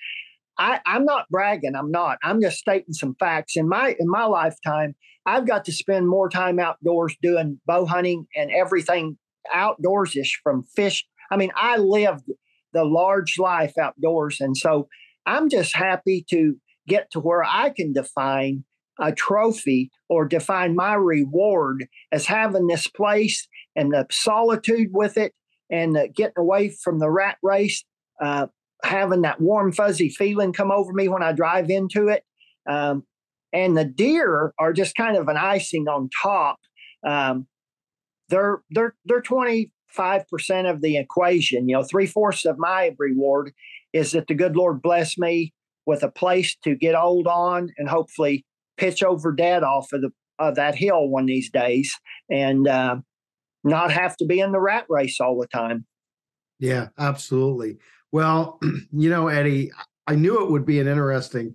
I, 0.58 0.80
I'm 0.86 1.04
not 1.04 1.28
bragging. 1.30 1.74
I'm 1.74 1.90
not. 1.90 2.18
I'm 2.22 2.40
just 2.40 2.58
stating 2.58 2.92
some 2.92 3.14
facts. 3.18 3.56
In 3.56 3.68
my 3.68 3.96
in 3.98 4.08
my 4.08 4.24
lifetime, 4.24 4.94
I've 5.26 5.46
got 5.46 5.64
to 5.66 5.72
spend 5.72 6.08
more 6.08 6.28
time 6.28 6.58
outdoors 6.58 7.16
doing 7.22 7.60
bow 7.66 7.86
hunting 7.86 8.26
and 8.36 8.50
everything 8.50 9.18
outdoorsish 9.54 10.30
from 10.42 10.64
fish. 10.76 11.04
I 11.30 11.36
mean, 11.36 11.50
I 11.56 11.78
lived 11.78 12.30
the 12.72 12.84
large 12.84 13.38
life 13.38 13.72
outdoors, 13.78 14.40
and 14.40 14.56
so 14.56 14.88
I'm 15.26 15.48
just 15.48 15.74
happy 15.74 16.24
to 16.30 16.56
get 16.86 17.10
to 17.12 17.20
where 17.20 17.44
I 17.44 17.70
can 17.70 17.92
define 17.92 18.64
a 19.00 19.12
trophy 19.12 19.90
or 20.08 20.26
define 20.26 20.74
my 20.74 20.94
reward 20.94 21.86
as 22.10 22.26
having 22.26 22.66
this 22.66 22.86
place 22.86 23.48
and 23.74 23.92
the 23.92 24.06
solitude 24.10 24.88
with 24.92 25.16
it 25.16 25.32
and 25.70 25.96
the 25.96 26.08
getting 26.14 26.34
away 26.38 26.70
from 26.70 26.98
the 26.98 27.10
rat 27.10 27.38
race, 27.42 27.84
uh, 28.20 28.46
having 28.84 29.22
that 29.22 29.40
warm, 29.40 29.72
fuzzy 29.72 30.08
feeling 30.08 30.52
come 30.52 30.70
over 30.70 30.92
me 30.92 31.08
when 31.08 31.22
I 31.22 31.32
drive 31.32 31.70
into 31.70 32.08
it. 32.08 32.24
Um, 32.68 33.04
and 33.52 33.76
the 33.76 33.84
deer 33.84 34.52
are 34.58 34.72
just 34.72 34.96
kind 34.96 35.16
of 35.16 35.28
an 35.28 35.36
icing 35.36 35.86
on 35.88 36.08
top. 36.22 36.58
Um, 37.06 37.46
they're 38.28 38.62
they're 38.70 38.94
they're 39.04 39.20
25% 39.20 39.70
of 40.70 40.80
the 40.80 40.96
equation. 40.96 41.68
You 41.68 41.76
know, 41.76 41.82
three 41.82 42.06
fourths 42.06 42.44
of 42.44 42.58
my 42.58 42.94
reward 42.98 43.52
is 43.92 44.12
that 44.12 44.26
the 44.26 44.34
good 44.34 44.56
Lord 44.56 44.80
bless 44.80 45.18
me 45.18 45.52
with 45.84 46.02
a 46.02 46.10
place 46.10 46.56
to 46.64 46.74
get 46.74 46.94
old 46.94 47.26
on 47.26 47.70
and 47.76 47.88
hopefully 47.88 48.46
pitch 48.78 49.02
over 49.02 49.32
dead 49.32 49.62
off 49.62 49.92
of 49.92 50.00
the 50.00 50.10
of 50.38 50.54
that 50.54 50.74
hill 50.74 51.08
one 51.08 51.24
of 51.24 51.28
these 51.28 51.50
days 51.50 51.94
and 52.30 52.66
uh, 52.66 52.96
not 53.64 53.92
have 53.92 54.16
to 54.16 54.24
be 54.24 54.40
in 54.40 54.52
the 54.52 54.60
rat 54.60 54.86
race 54.88 55.20
all 55.20 55.38
the 55.38 55.46
time. 55.46 55.84
Yeah, 56.58 56.88
absolutely. 56.98 57.78
Well, 58.12 58.60
you 58.92 59.10
know, 59.10 59.28
Eddie, 59.28 59.72
I 60.06 60.14
knew 60.14 60.44
it 60.44 60.50
would 60.50 60.66
be 60.66 60.78
an 60.78 60.86
interesting, 60.86 61.54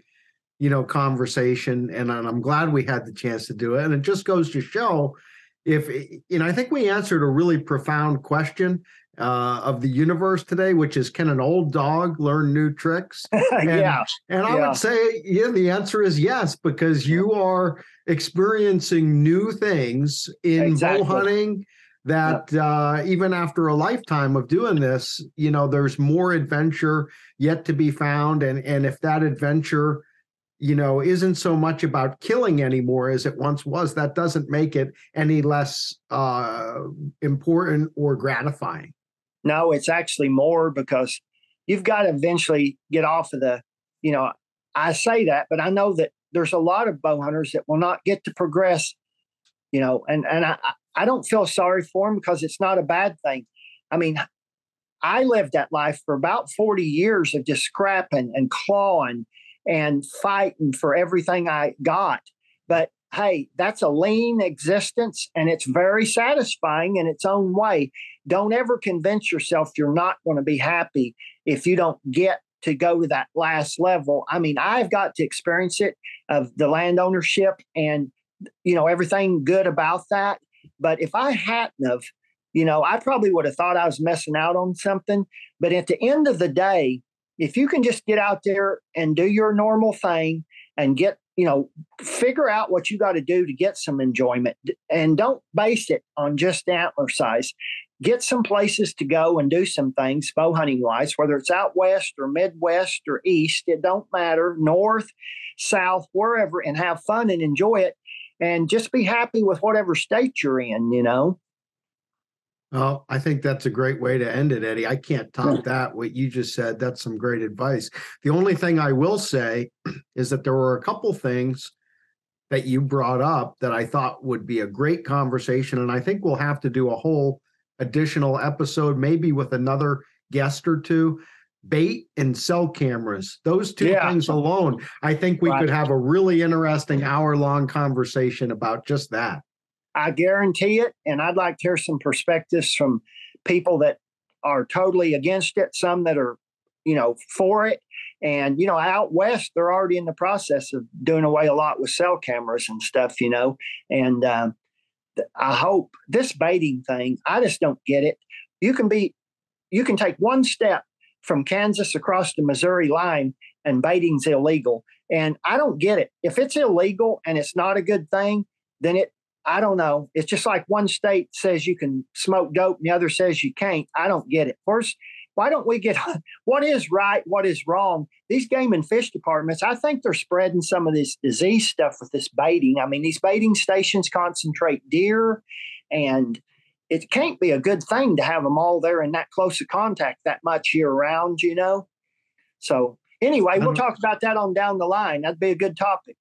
you 0.59 0.69
know, 0.69 0.83
conversation, 0.83 1.89
and 1.91 2.11
I'm 2.11 2.25
I'm 2.25 2.41
glad 2.41 2.73
we 2.73 2.83
had 2.83 3.05
the 3.05 3.13
chance 3.13 3.45
to 3.47 3.53
do 3.53 3.75
it. 3.75 3.85
And 3.85 3.93
it 3.93 4.01
just 4.01 4.25
goes 4.25 4.51
to 4.51 4.61
show, 4.61 5.15
if 5.65 5.87
you 6.27 6.39
know, 6.39 6.45
I 6.45 6.51
think 6.51 6.71
we 6.71 6.89
answered 6.89 7.21
a 7.21 7.27
really 7.27 7.59
profound 7.59 8.23
question 8.23 8.83
uh, 9.19 9.61
of 9.63 9.81
the 9.81 9.87
universe 9.87 10.43
today, 10.43 10.73
which 10.73 10.97
is, 10.97 11.09
can 11.09 11.29
an 11.29 11.39
old 11.39 11.71
dog 11.71 12.19
learn 12.19 12.53
new 12.53 12.73
tricks? 12.73 13.23
yeah, 13.63 14.03
And 14.29 14.45
I 14.45 14.55
Yeah. 14.55 14.67
would 14.67 14.77
say, 14.77 15.21
yeah, 15.23 15.49
the 15.51 15.69
answer 15.69 16.01
is 16.01 16.19
yes, 16.19 16.55
because 16.55 17.07
you 17.07 17.33
are 17.33 17.83
experiencing 18.07 19.23
new 19.23 19.51
things 19.51 20.29
in 20.43 20.67
Exactly. 20.67 20.99
bow 20.99 21.03
hunting 21.03 21.65
that 22.07 22.53
uh, 22.53 23.03
even 23.05 23.33
after 23.33 23.67
a 23.67 23.75
lifetime 23.75 24.35
of 24.35 24.47
doing 24.47 24.79
this, 24.79 25.21
you 25.35 25.51
know, 25.51 25.67
there's 25.67 25.99
more 25.99 26.31
adventure 26.31 27.09
yet 27.37 27.65
to 27.65 27.73
be 27.73 27.91
found. 27.91 28.43
And, 28.43 28.63
and 28.65 28.85
if 28.85 28.99
that 29.01 29.23
adventure, 29.23 30.03
you 30.59 30.73
know, 30.73 31.01
isn't 31.01 31.35
so 31.35 31.55
much 31.55 31.83
about 31.83 32.19
killing 32.19 32.63
anymore 32.63 33.09
as 33.09 33.25
it 33.25 33.37
once 33.37 33.65
was, 33.65 33.93
that 33.95 34.15
doesn't 34.15 34.49
make 34.49 34.75
it 34.75 34.89
any 35.15 35.41
less 35.41 35.93
uh, 36.09 36.79
important 37.21 37.91
or 37.95 38.15
gratifying. 38.15 38.93
no, 39.43 39.71
it's 39.71 39.89
actually 39.89 40.29
more 40.29 40.71
because 40.71 41.21
you've 41.67 41.83
got 41.83 42.03
to 42.03 42.09
eventually 42.09 42.77
get 42.91 43.05
off 43.05 43.33
of 43.33 43.41
the, 43.41 43.61
you 44.01 44.11
know, 44.11 44.31
I 44.75 44.93
say 44.93 45.25
that, 45.25 45.47
but 45.49 45.59
I 45.59 45.69
know 45.69 45.93
that 45.93 46.11
there's 46.31 46.53
a 46.53 46.59
lot 46.59 46.87
of 46.87 47.01
bow 47.01 47.21
hunters 47.21 47.51
that 47.53 47.63
will 47.67 47.77
not 47.77 48.03
get 48.05 48.23
to 48.25 48.33
progress, 48.33 48.93
you 49.71 49.79
know, 49.79 50.03
and 50.07 50.25
and 50.25 50.45
I 50.45 50.57
I 50.97 51.05
don't 51.05 51.23
feel 51.23 51.45
sorry 51.45 51.83
for 51.83 52.09
them 52.09 52.15
because 52.15 52.43
it's 52.43 52.59
not 52.59 52.77
a 52.77 52.83
bad 52.83 53.15
thing. 53.23 53.45
I 53.91 53.97
mean, 53.97 54.19
I 55.03 55.23
lived 55.23 55.53
that 55.53 55.71
life 55.71 56.01
for 56.05 56.15
about 56.15 56.51
40 56.51 56.83
years 56.83 57.35
of 57.35 57.45
just 57.45 57.63
scrapping 57.63 58.31
and 58.33 58.49
clawing 58.49 59.25
and 59.67 60.03
fighting 60.21 60.73
for 60.73 60.95
everything 60.95 61.47
I 61.47 61.75
got. 61.83 62.21
But 62.67 62.89
hey, 63.13 63.49
that's 63.57 63.81
a 63.81 63.89
lean 63.89 64.41
existence 64.41 65.29
and 65.35 65.49
it's 65.49 65.65
very 65.65 66.05
satisfying 66.05 66.97
in 66.97 67.07
its 67.07 67.25
own 67.25 67.53
way. 67.53 67.91
Don't 68.27 68.53
ever 68.53 68.77
convince 68.77 69.31
yourself 69.31 69.71
you're 69.77 69.93
not 69.93 70.17
going 70.25 70.37
to 70.37 70.43
be 70.43 70.57
happy 70.57 71.15
if 71.45 71.65
you 71.65 71.75
don't 71.75 71.99
get 72.11 72.41
to 72.63 72.73
go 72.73 73.01
to 73.01 73.07
that 73.07 73.27
last 73.35 73.79
level. 73.79 74.25
I 74.29 74.39
mean, 74.39 74.57
I've 74.57 74.89
got 74.89 75.15
to 75.15 75.23
experience 75.23 75.79
it 75.79 75.95
of 76.27 76.49
the 76.57 76.67
land 76.67 76.99
ownership 76.99 77.61
and 77.75 78.11
you 78.63 78.75
know 78.75 78.87
everything 78.87 79.43
good 79.43 79.67
about 79.67 80.03
that. 80.11 80.39
But 80.79 81.01
if 81.01 81.13
I 81.13 81.31
hadn't 81.31 81.89
of, 81.89 82.05
you 82.53 82.65
know, 82.65 82.83
I 82.83 82.99
probably 82.99 83.31
would 83.31 83.45
have 83.45 83.55
thought 83.55 83.77
I 83.77 83.85
was 83.85 83.99
messing 83.99 84.35
out 84.35 84.55
on 84.55 84.75
something. 84.75 85.25
But 85.59 85.73
at 85.73 85.87
the 85.87 86.01
end 86.01 86.27
of 86.27 86.39
the 86.39 86.47
day, 86.47 87.01
if 87.37 87.55
you 87.55 87.67
can 87.67 87.83
just 87.83 88.05
get 88.05 88.17
out 88.17 88.41
there 88.43 88.79
and 88.95 89.15
do 89.15 89.25
your 89.25 89.53
normal 89.53 89.93
thing 89.93 90.45
and 90.75 90.97
get 90.97 91.17
you 91.35 91.45
know 91.45 91.69
figure 92.01 92.49
out 92.49 92.71
what 92.71 92.89
you 92.89 92.97
got 92.97 93.13
to 93.13 93.21
do 93.21 93.45
to 93.45 93.53
get 93.53 93.77
some 93.77 94.01
enjoyment 94.01 94.57
and 94.89 95.17
don't 95.17 95.41
base 95.53 95.89
it 95.89 96.03
on 96.17 96.35
just 96.35 96.67
antler 96.67 97.07
size 97.09 97.53
get 98.01 98.21
some 98.21 98.43
places 98.43 98.93
to 98.93 99.05
go 99.05 99.39
and 99.39 99.49
do 99.49 99.65
some 99.65 99.93
things 99.93 100.31
bow 100.35 100.53
hunting 100.53 100.81
wise 100.81 101.13
whether 101.15 101.35
it's 101.35 101.51
out 101.51 101.75
west 101.75 102.13
or 102.19 102.27
midwest 102.27 103.01
or 103.07 103.21
east 103.23 103.63
it 103.67 103.81
don't 103.81 104.07
matter 104.11 104.55
north 104.59 105.09
south 105.57 106.07
wherever 106.11 106.59
and 106.59 106.77
have 106.77 107.03
fun 107.03 107.29
and 107.29 107.41
enjoy 107.41 107.75
it 107.75 107.95
and 108.39 108.69
just 108.69 108.91
be 108.91 109.03
happy 109.03 109.43
with 109.43 109.61
whatever 109.61 109.95
state 109.95 110.41
you're 110.43 110.59
in 110.59 110.91
you 110.91 111.03
know 111.03 111.39
well, 112.71 113.05
I 113.07 113.17
think 113.19 113.41
that's 113.41 113.65
a 113.65 113.69
great 113.69 114.01
way 114.01 114.17
to 114.17 114.29
end 114.29 114.51
it, 114.51 114.65
Eddie. 114.65 114.87
I 114.87 114.97
can't 114.97 115.31
top 115.31 115.63
that. 115.63 115.95
What 115.95 116.13
you 116.13 116.29
just 116.29 116.53
said, 116.53 116.79
that's 116.79 117.01
some 117.01 117.17
great 117.17 117.41
advice. 117.41 117.89
The 118.23 118.29
only 118.29 118.55
thing 118.55 118.77
I 118.77 118.91
will 118.91 119.17
say 119.17 119.69
is 120.15 120.29
that 120.31 120.43
there 120.43 120.53
were 120.53 120.77
a 120.77 120.83
couple 120.83 121.13
things 121.13 121.71
that 122.49 122.65
you 122.65 122.81
brought 122.81 123.21
up 123.21 123.57
that 123.59 123.71
I 123.71 123.85
thought 123.85 124.23
would 124.23 124.45
be 124.45 124.61
a 124.61 124.67
great 124.67 125.05
conversation. 125.05 125.79
And 125.79 125.91
I 125.91 125.99
think 125.99 126.23
we'll 126.23 126.35
have 126.35 126.59
to 126.61 126.69
do 126.69 126.89
a 126.89 126.95
whole 126.95 127.41
additional 127.79 128.39
episode, 128.39 128.97
maybe 128.97 129.31
with 129.31 129.53
another 129.53 130.01
guest 130.31 130.67
or 130.67 130.79
two. 130.79 131.21
Bait 131.67 132.07
and 132.15 132.37
cell 132.37 132.67
cameras, 132.67 133.39
those 133.43 133.73
two 133.73 133.89
yeah. 133.89 134.09
things 134.09 134.29
alone, 134.29 134.81
I 135.03 135.13
think 135.13 135.41
we 135.41 135.49
right. 135.49 135.59
could 135.59 135.69
have 135.69 135.89
a 135.89 135.97
really 135.97 136.41
interesting 136.41 137.03
hour 137.03 137.35
long 137.35 137.67
conversation 137.67 138.51
about 138.51 138.85
just 138.85 139.11
that. 139.11 139.41
I 139.95 140.11
guarantee 140.11 140.79
it. 140.79 140.93
And 141.05 141.21
I'd 141.21 141.35
like 141.35 141.57
to 141.57 141.67
hear 141.67 141.77
some 141.77 141.99
perspectives 141.99 142.73
from 142.73 143.01
people 143.43 143.79
that 143.79 143.97
are 144.43 144.65
totally 144.65 145.13
against 145.13 145.57
it, 145.57 145.69
some 145.73 146.03
that 146.03 146.17
are, 146.17 146.37
you 146.85 146.95
know, 146.95 147.15
for 147.35 147.67
it. 147.67 147.81
And, 148.21 148.59
you 148.59 148.67
know, 148.67 148.77
out 148.77 149.11
west, 149.11 149.51
they're 149.55 149.73
already 149.73 149.97
in 149.97 150.05
the 150.05 150.13
process 150.13 150.71
of 150.73 150.85
doing 151.03 151.23
away 151.23 151.47
a 151.47 151.53
lot 151.53 151.79
with 151.79 151.89
cell 151.89 152.17
cameras 152.17 152.67
and 152.69 152.81
stuff, 152.81 153.19
you 153.19 153.29
know. 153.29 153.57
And 153.89 154.23
um, 154.23 154.55
I 155.35 155.55
hope 155.55 155.89
this 156.07 156.31
baiting 156.31 156.83
thing, 156.87 157.17
I 157.25 157.41
just 157.41 157.59
don't 157.59 157.79
get 157.85 158.03
it. 158.03 158.17
You 158.61 158.73
can 158.73 158.87
be, 158.87 159.15
you 159.71 159.83
can 159.83 159.97
take 159.97 160.15
one 160.17 160.43
step 160.43 160.83
from 161.21 161.43
Kansas 161.43 161.95
across 161.95 162.33
the 162.33 162.43
Missouri 162.43 162.87
line 162.87 163.33
and 163.65 163.81
baiting's 163.81 164.27
illegal. 164.27 164.83
And 165.11 165.37
I 165.45 165.57
don't 165.57 165.79
get 165.79 165.99
it. 165.99 166.11
If 166.23 166.37
it's 166.37 166.55
illegal 166.55 167.21
and 167.25 167.37
it's 167.37 167.55
not 167.55 167.77
a 167.77 167.81
good 167.81 168.09
thing, 168.09 168.45
then 168.81 168.95
it 168.95 169.11
I 169.45 169.61
don't 169.61 169.77
know. 169.77 170.09
It's 170.13 170.29
just 170.29 170.45
like 170.45 170.65
one 170.67 170.89
state 170.89 171.29
says 171.31 171.65
you 171.65 171.77
can 171.77 172.05
smoke 172.13 172.53
dope 172.53 172.77
and 172.77 172.85
the 172.85 172.93
other 172.93 173.07
says 173.07 173.43
you 173.43 173.53
can't. 173.53 173.87
I 173.95 174.09
don't 174.09 174.29
get 174.29 174.49
it. 174.49 174.57
First, 174.65 174.97
why 175.35 175.49
don't 175.49 175.65
we 175.65 175.79
get 175.79 175.97
what 176.45 176.65
is 176.65 176.91
right, 176.91 177.23
what 177.25 177.45
is 177.45 177.63
wrong? 177.65 178.07
These 178.27 178.47
game 178.49 178.73
and 178.73 178.85
fish 178.85 179.11
departments, 179.11 179.63
I 179.63 179.75
think 179.75 180.01
they're 180.03 180.13
spreading 180.13 180.61
some 180.61 180.85
of 180.85 180.93
this 180.93 181.15
disease 181.23 181.69
stuff 181.69 181.97
with 182.01 182.11
this 182.11 182.27
baiting. 182.27 182.75
I 182.83 182.87
mean, 182.87 183.03
these 183.03 183.19
baiting 183.19 183.55
stations 183.55 184.09
concentrate 184.09 184.81
deer, 184.89 185.43
and 185.91 186.41
it 186.89 187.09
can't 187.11 187.39
be 187.39 187.51
a 187.51 187.59
good 187.59 187.83
thing 187.83 188.15
to 188.17 188.23
have 188.23 188.43
them 188.43 188.57
all 188.57 188.79
there 188.79 189.01
in 189.01 189.11
that 189.11 189.29
close 189.31 189.59
of 189.61 189.67
contact 189.67 190.19
that 190.25 190.39
much 190.43 190.73
year 190.73 190.91
round, 190.91 191.41
you 191.41 191.55
know? 191.55 191.87
So, 192.59 192.97
anyway, 193.21 193.59
we'll 193.59 193.73
talk 193.73 193.97
about 193.97 194.21
that 194.21 194.37
on 194.37 194.53
down 194.53 194.77
the 194.77 194.85
line. 194.85 195.21
That'd 195.21 195.39
be 195.39 195.51
a 195.51 195.55
good 195.55 195.77
topic. 195.77 196.15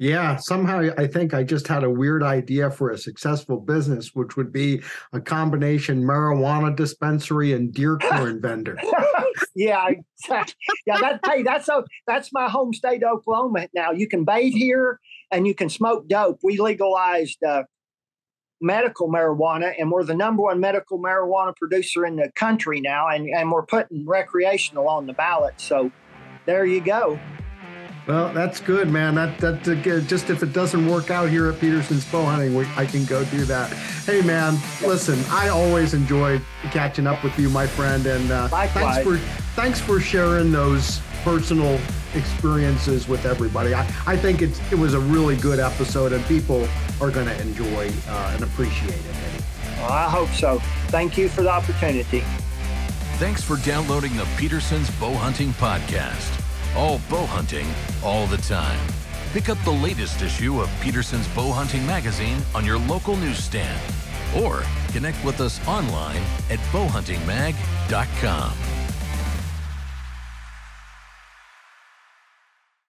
Yeah, 0.00 0.36
somehow 0.36 0.90
I 0.96 1.08
think 1.08 1.34
I 1.34 1.42
just 1.42 1.66
had 1.66 1.82
a 1.82 1.90
weird 1.90 2.22
idea 2.22 2.70
for 2.70 2.90
a 2.90 2.98
successful 2.98 3.58
business, 3.58 4.14
which 4.14 4.36
would 4.36 4.52
be 4.52 4.80
a 5.12 5.20
combination 5.20 6.04
marijuana 6.04 6.74
dispensary 6.74 7.52
and 7.52 7.74
deer 7.74 7.98
corn 7.98 8.40
vendor. 8.42 8.78
yeah, 9.56 9.88
yeah. 10.28 10.44
That 10.86 11.18
hey, 11.26 11.42
that's 11.42 11.66
so 11.66 11.84
that's 12.06 12.32
my 12.32 12.48
home 12.48 12.72
state, 12.72 13.02
Oklahoma. 13.02 13.66
Now 13.74 13.90
you 13.90 14.06
can 14.06 14.24
bathe 14.24 14.54
here 14.54 15.00
and 15.32 15.48
you 15.48 15.54
can 15.54 15.68
smoke 15.68 16.08
dope. 16.08 16.38
We 16.44 16.58
legalized 16.60 17.42
uh, 17.42 17.64
medical 18.60 19.08
marijuana, 19.08 19.72
and 19.78 19.90
we're 19.90 20.04
the 20.04 20.14
number 20.14 20.42
one 20.42 20.60
medical 20.60 20.98
marijuana 20.98 21.54
producer 21.56 22.04
in 22.04 22.16
the 22.16 22.30
country 22.34 22.80
now, 22.80 23.08
and 23.08 23.28
and 23.28 23.50
we're 23.52 23.62
putting 23.66 24.06
recreational 24.06 24.88
on 24.88 25.06
the 25.06 25.12
ballot. 25.12 25.54
So 25.58 25.90
there 26.46 26.64
you 26.64 26.80
go. 26.80 27.18
Well, 28.08 28.32
that's 28.32 28.58
good, 28.58 28.88
man. 28.88 29.16
That 29.16 29.38
that 29.38 29.68
uh, 29.68 30.00
just 30.00 30.30
if 30.30 30.42
it 30.42 30.54
doesn't 30.54 30.88
work 30.88 31.10
out 31.10 31.28
here 31.28 31.46
at 31.50 31.60
Petersen's 31.60 32.06
Bow 32.06 32.24
Hunting, 32.24 32.54
we, 32.54 32.66
I 32.74 32.86
can 32.86 33.04
go 33.04 33.22
do 33.26 33.44
that. 33.44 33.70
Hey, 34.06 34.22
man, 34.22 34.58
listen, 34.82 35.22
I 35.28 35.48
always 35.48 35.92
enjoy 35.92 36.40
catching 36.70 37.06
up 37.06 37.22
with 37.22 37.38
you, 37.38 37.50
my 37.50 37.66
friend, 37.66 38.06
and 38.06 38.30
uh, 38.30 38.48
thanks 38.48 39.04
for 39.04 39.18
thanks 39.54 39.78
for 39.78 40.00
sharing 40.00 40.50
those 40.50 41.02
personal 41.22 41.78
experiences 42.14 43.08
with 43.08 43.26
everybody. 43.26 43.74
I, 43.74 43.82
I 44.06 44.16
think 44.16 44.40
it's 44.40 44.58
it 44.72 44.78
was 44.78 44.94
a 44.94 45.00
really 45.00 45.36
good 45.36 45.60
episode, 45.60 46.14
and 46.14 46.24
people 46.24 46.66
are 47.02 47.10
going 47.10 47.26
to 47.26 47.38
enjoy 47.42 47.92
uh, 48.08 48.30
and 48.32 48.42
appreciate 48.42 48.94
it. 48.94 49.42
Well, 49.76 49.92
I 49.92 50.08
hope 50.08 50.30
so. 50.30 50.60
Thank 50.86 51.18
you 51.18 51.28
for 51.28 51.42
the 51.42 51.50
opportunity. 51.50 52.20
Thanks 53.18 53.42
for 53.42 53.58
downloading 53.58 54.16
the 54.16 54.26
Petersen's 54.38 54.90
Bow 54.92 55.12
Hunting 55.12 55.50
Podcast. 55.52 56.47
All 56.78 57.00
bow 57.10 57.26
hunting, 57.26 57.66
all 58.04 58.28
the 58.28 58.36
time. 58.36 58.78
Pick 59.32 59.48
up 59.48 59.58
the 59.64 59.72
latest 59.72 60.22
issue 60.22 60.60
of 60.60 60.70
Petersen's 60.80 61.26
Bow 61.34 61.50
Hunting 61.50 61.84
Magazine 61.84 62.40
on 62.54 62.64
your 62.64 62.78
local 62.78 63.16
newsstand 63.16 63.82
or 64.36 64.62
connect 64.92 65.22
with 65.24 65.40
us 65.40 65.58
online 65.66 66.22
at 66.50 66.60
bowhuntingmag.com. 66.70 68.52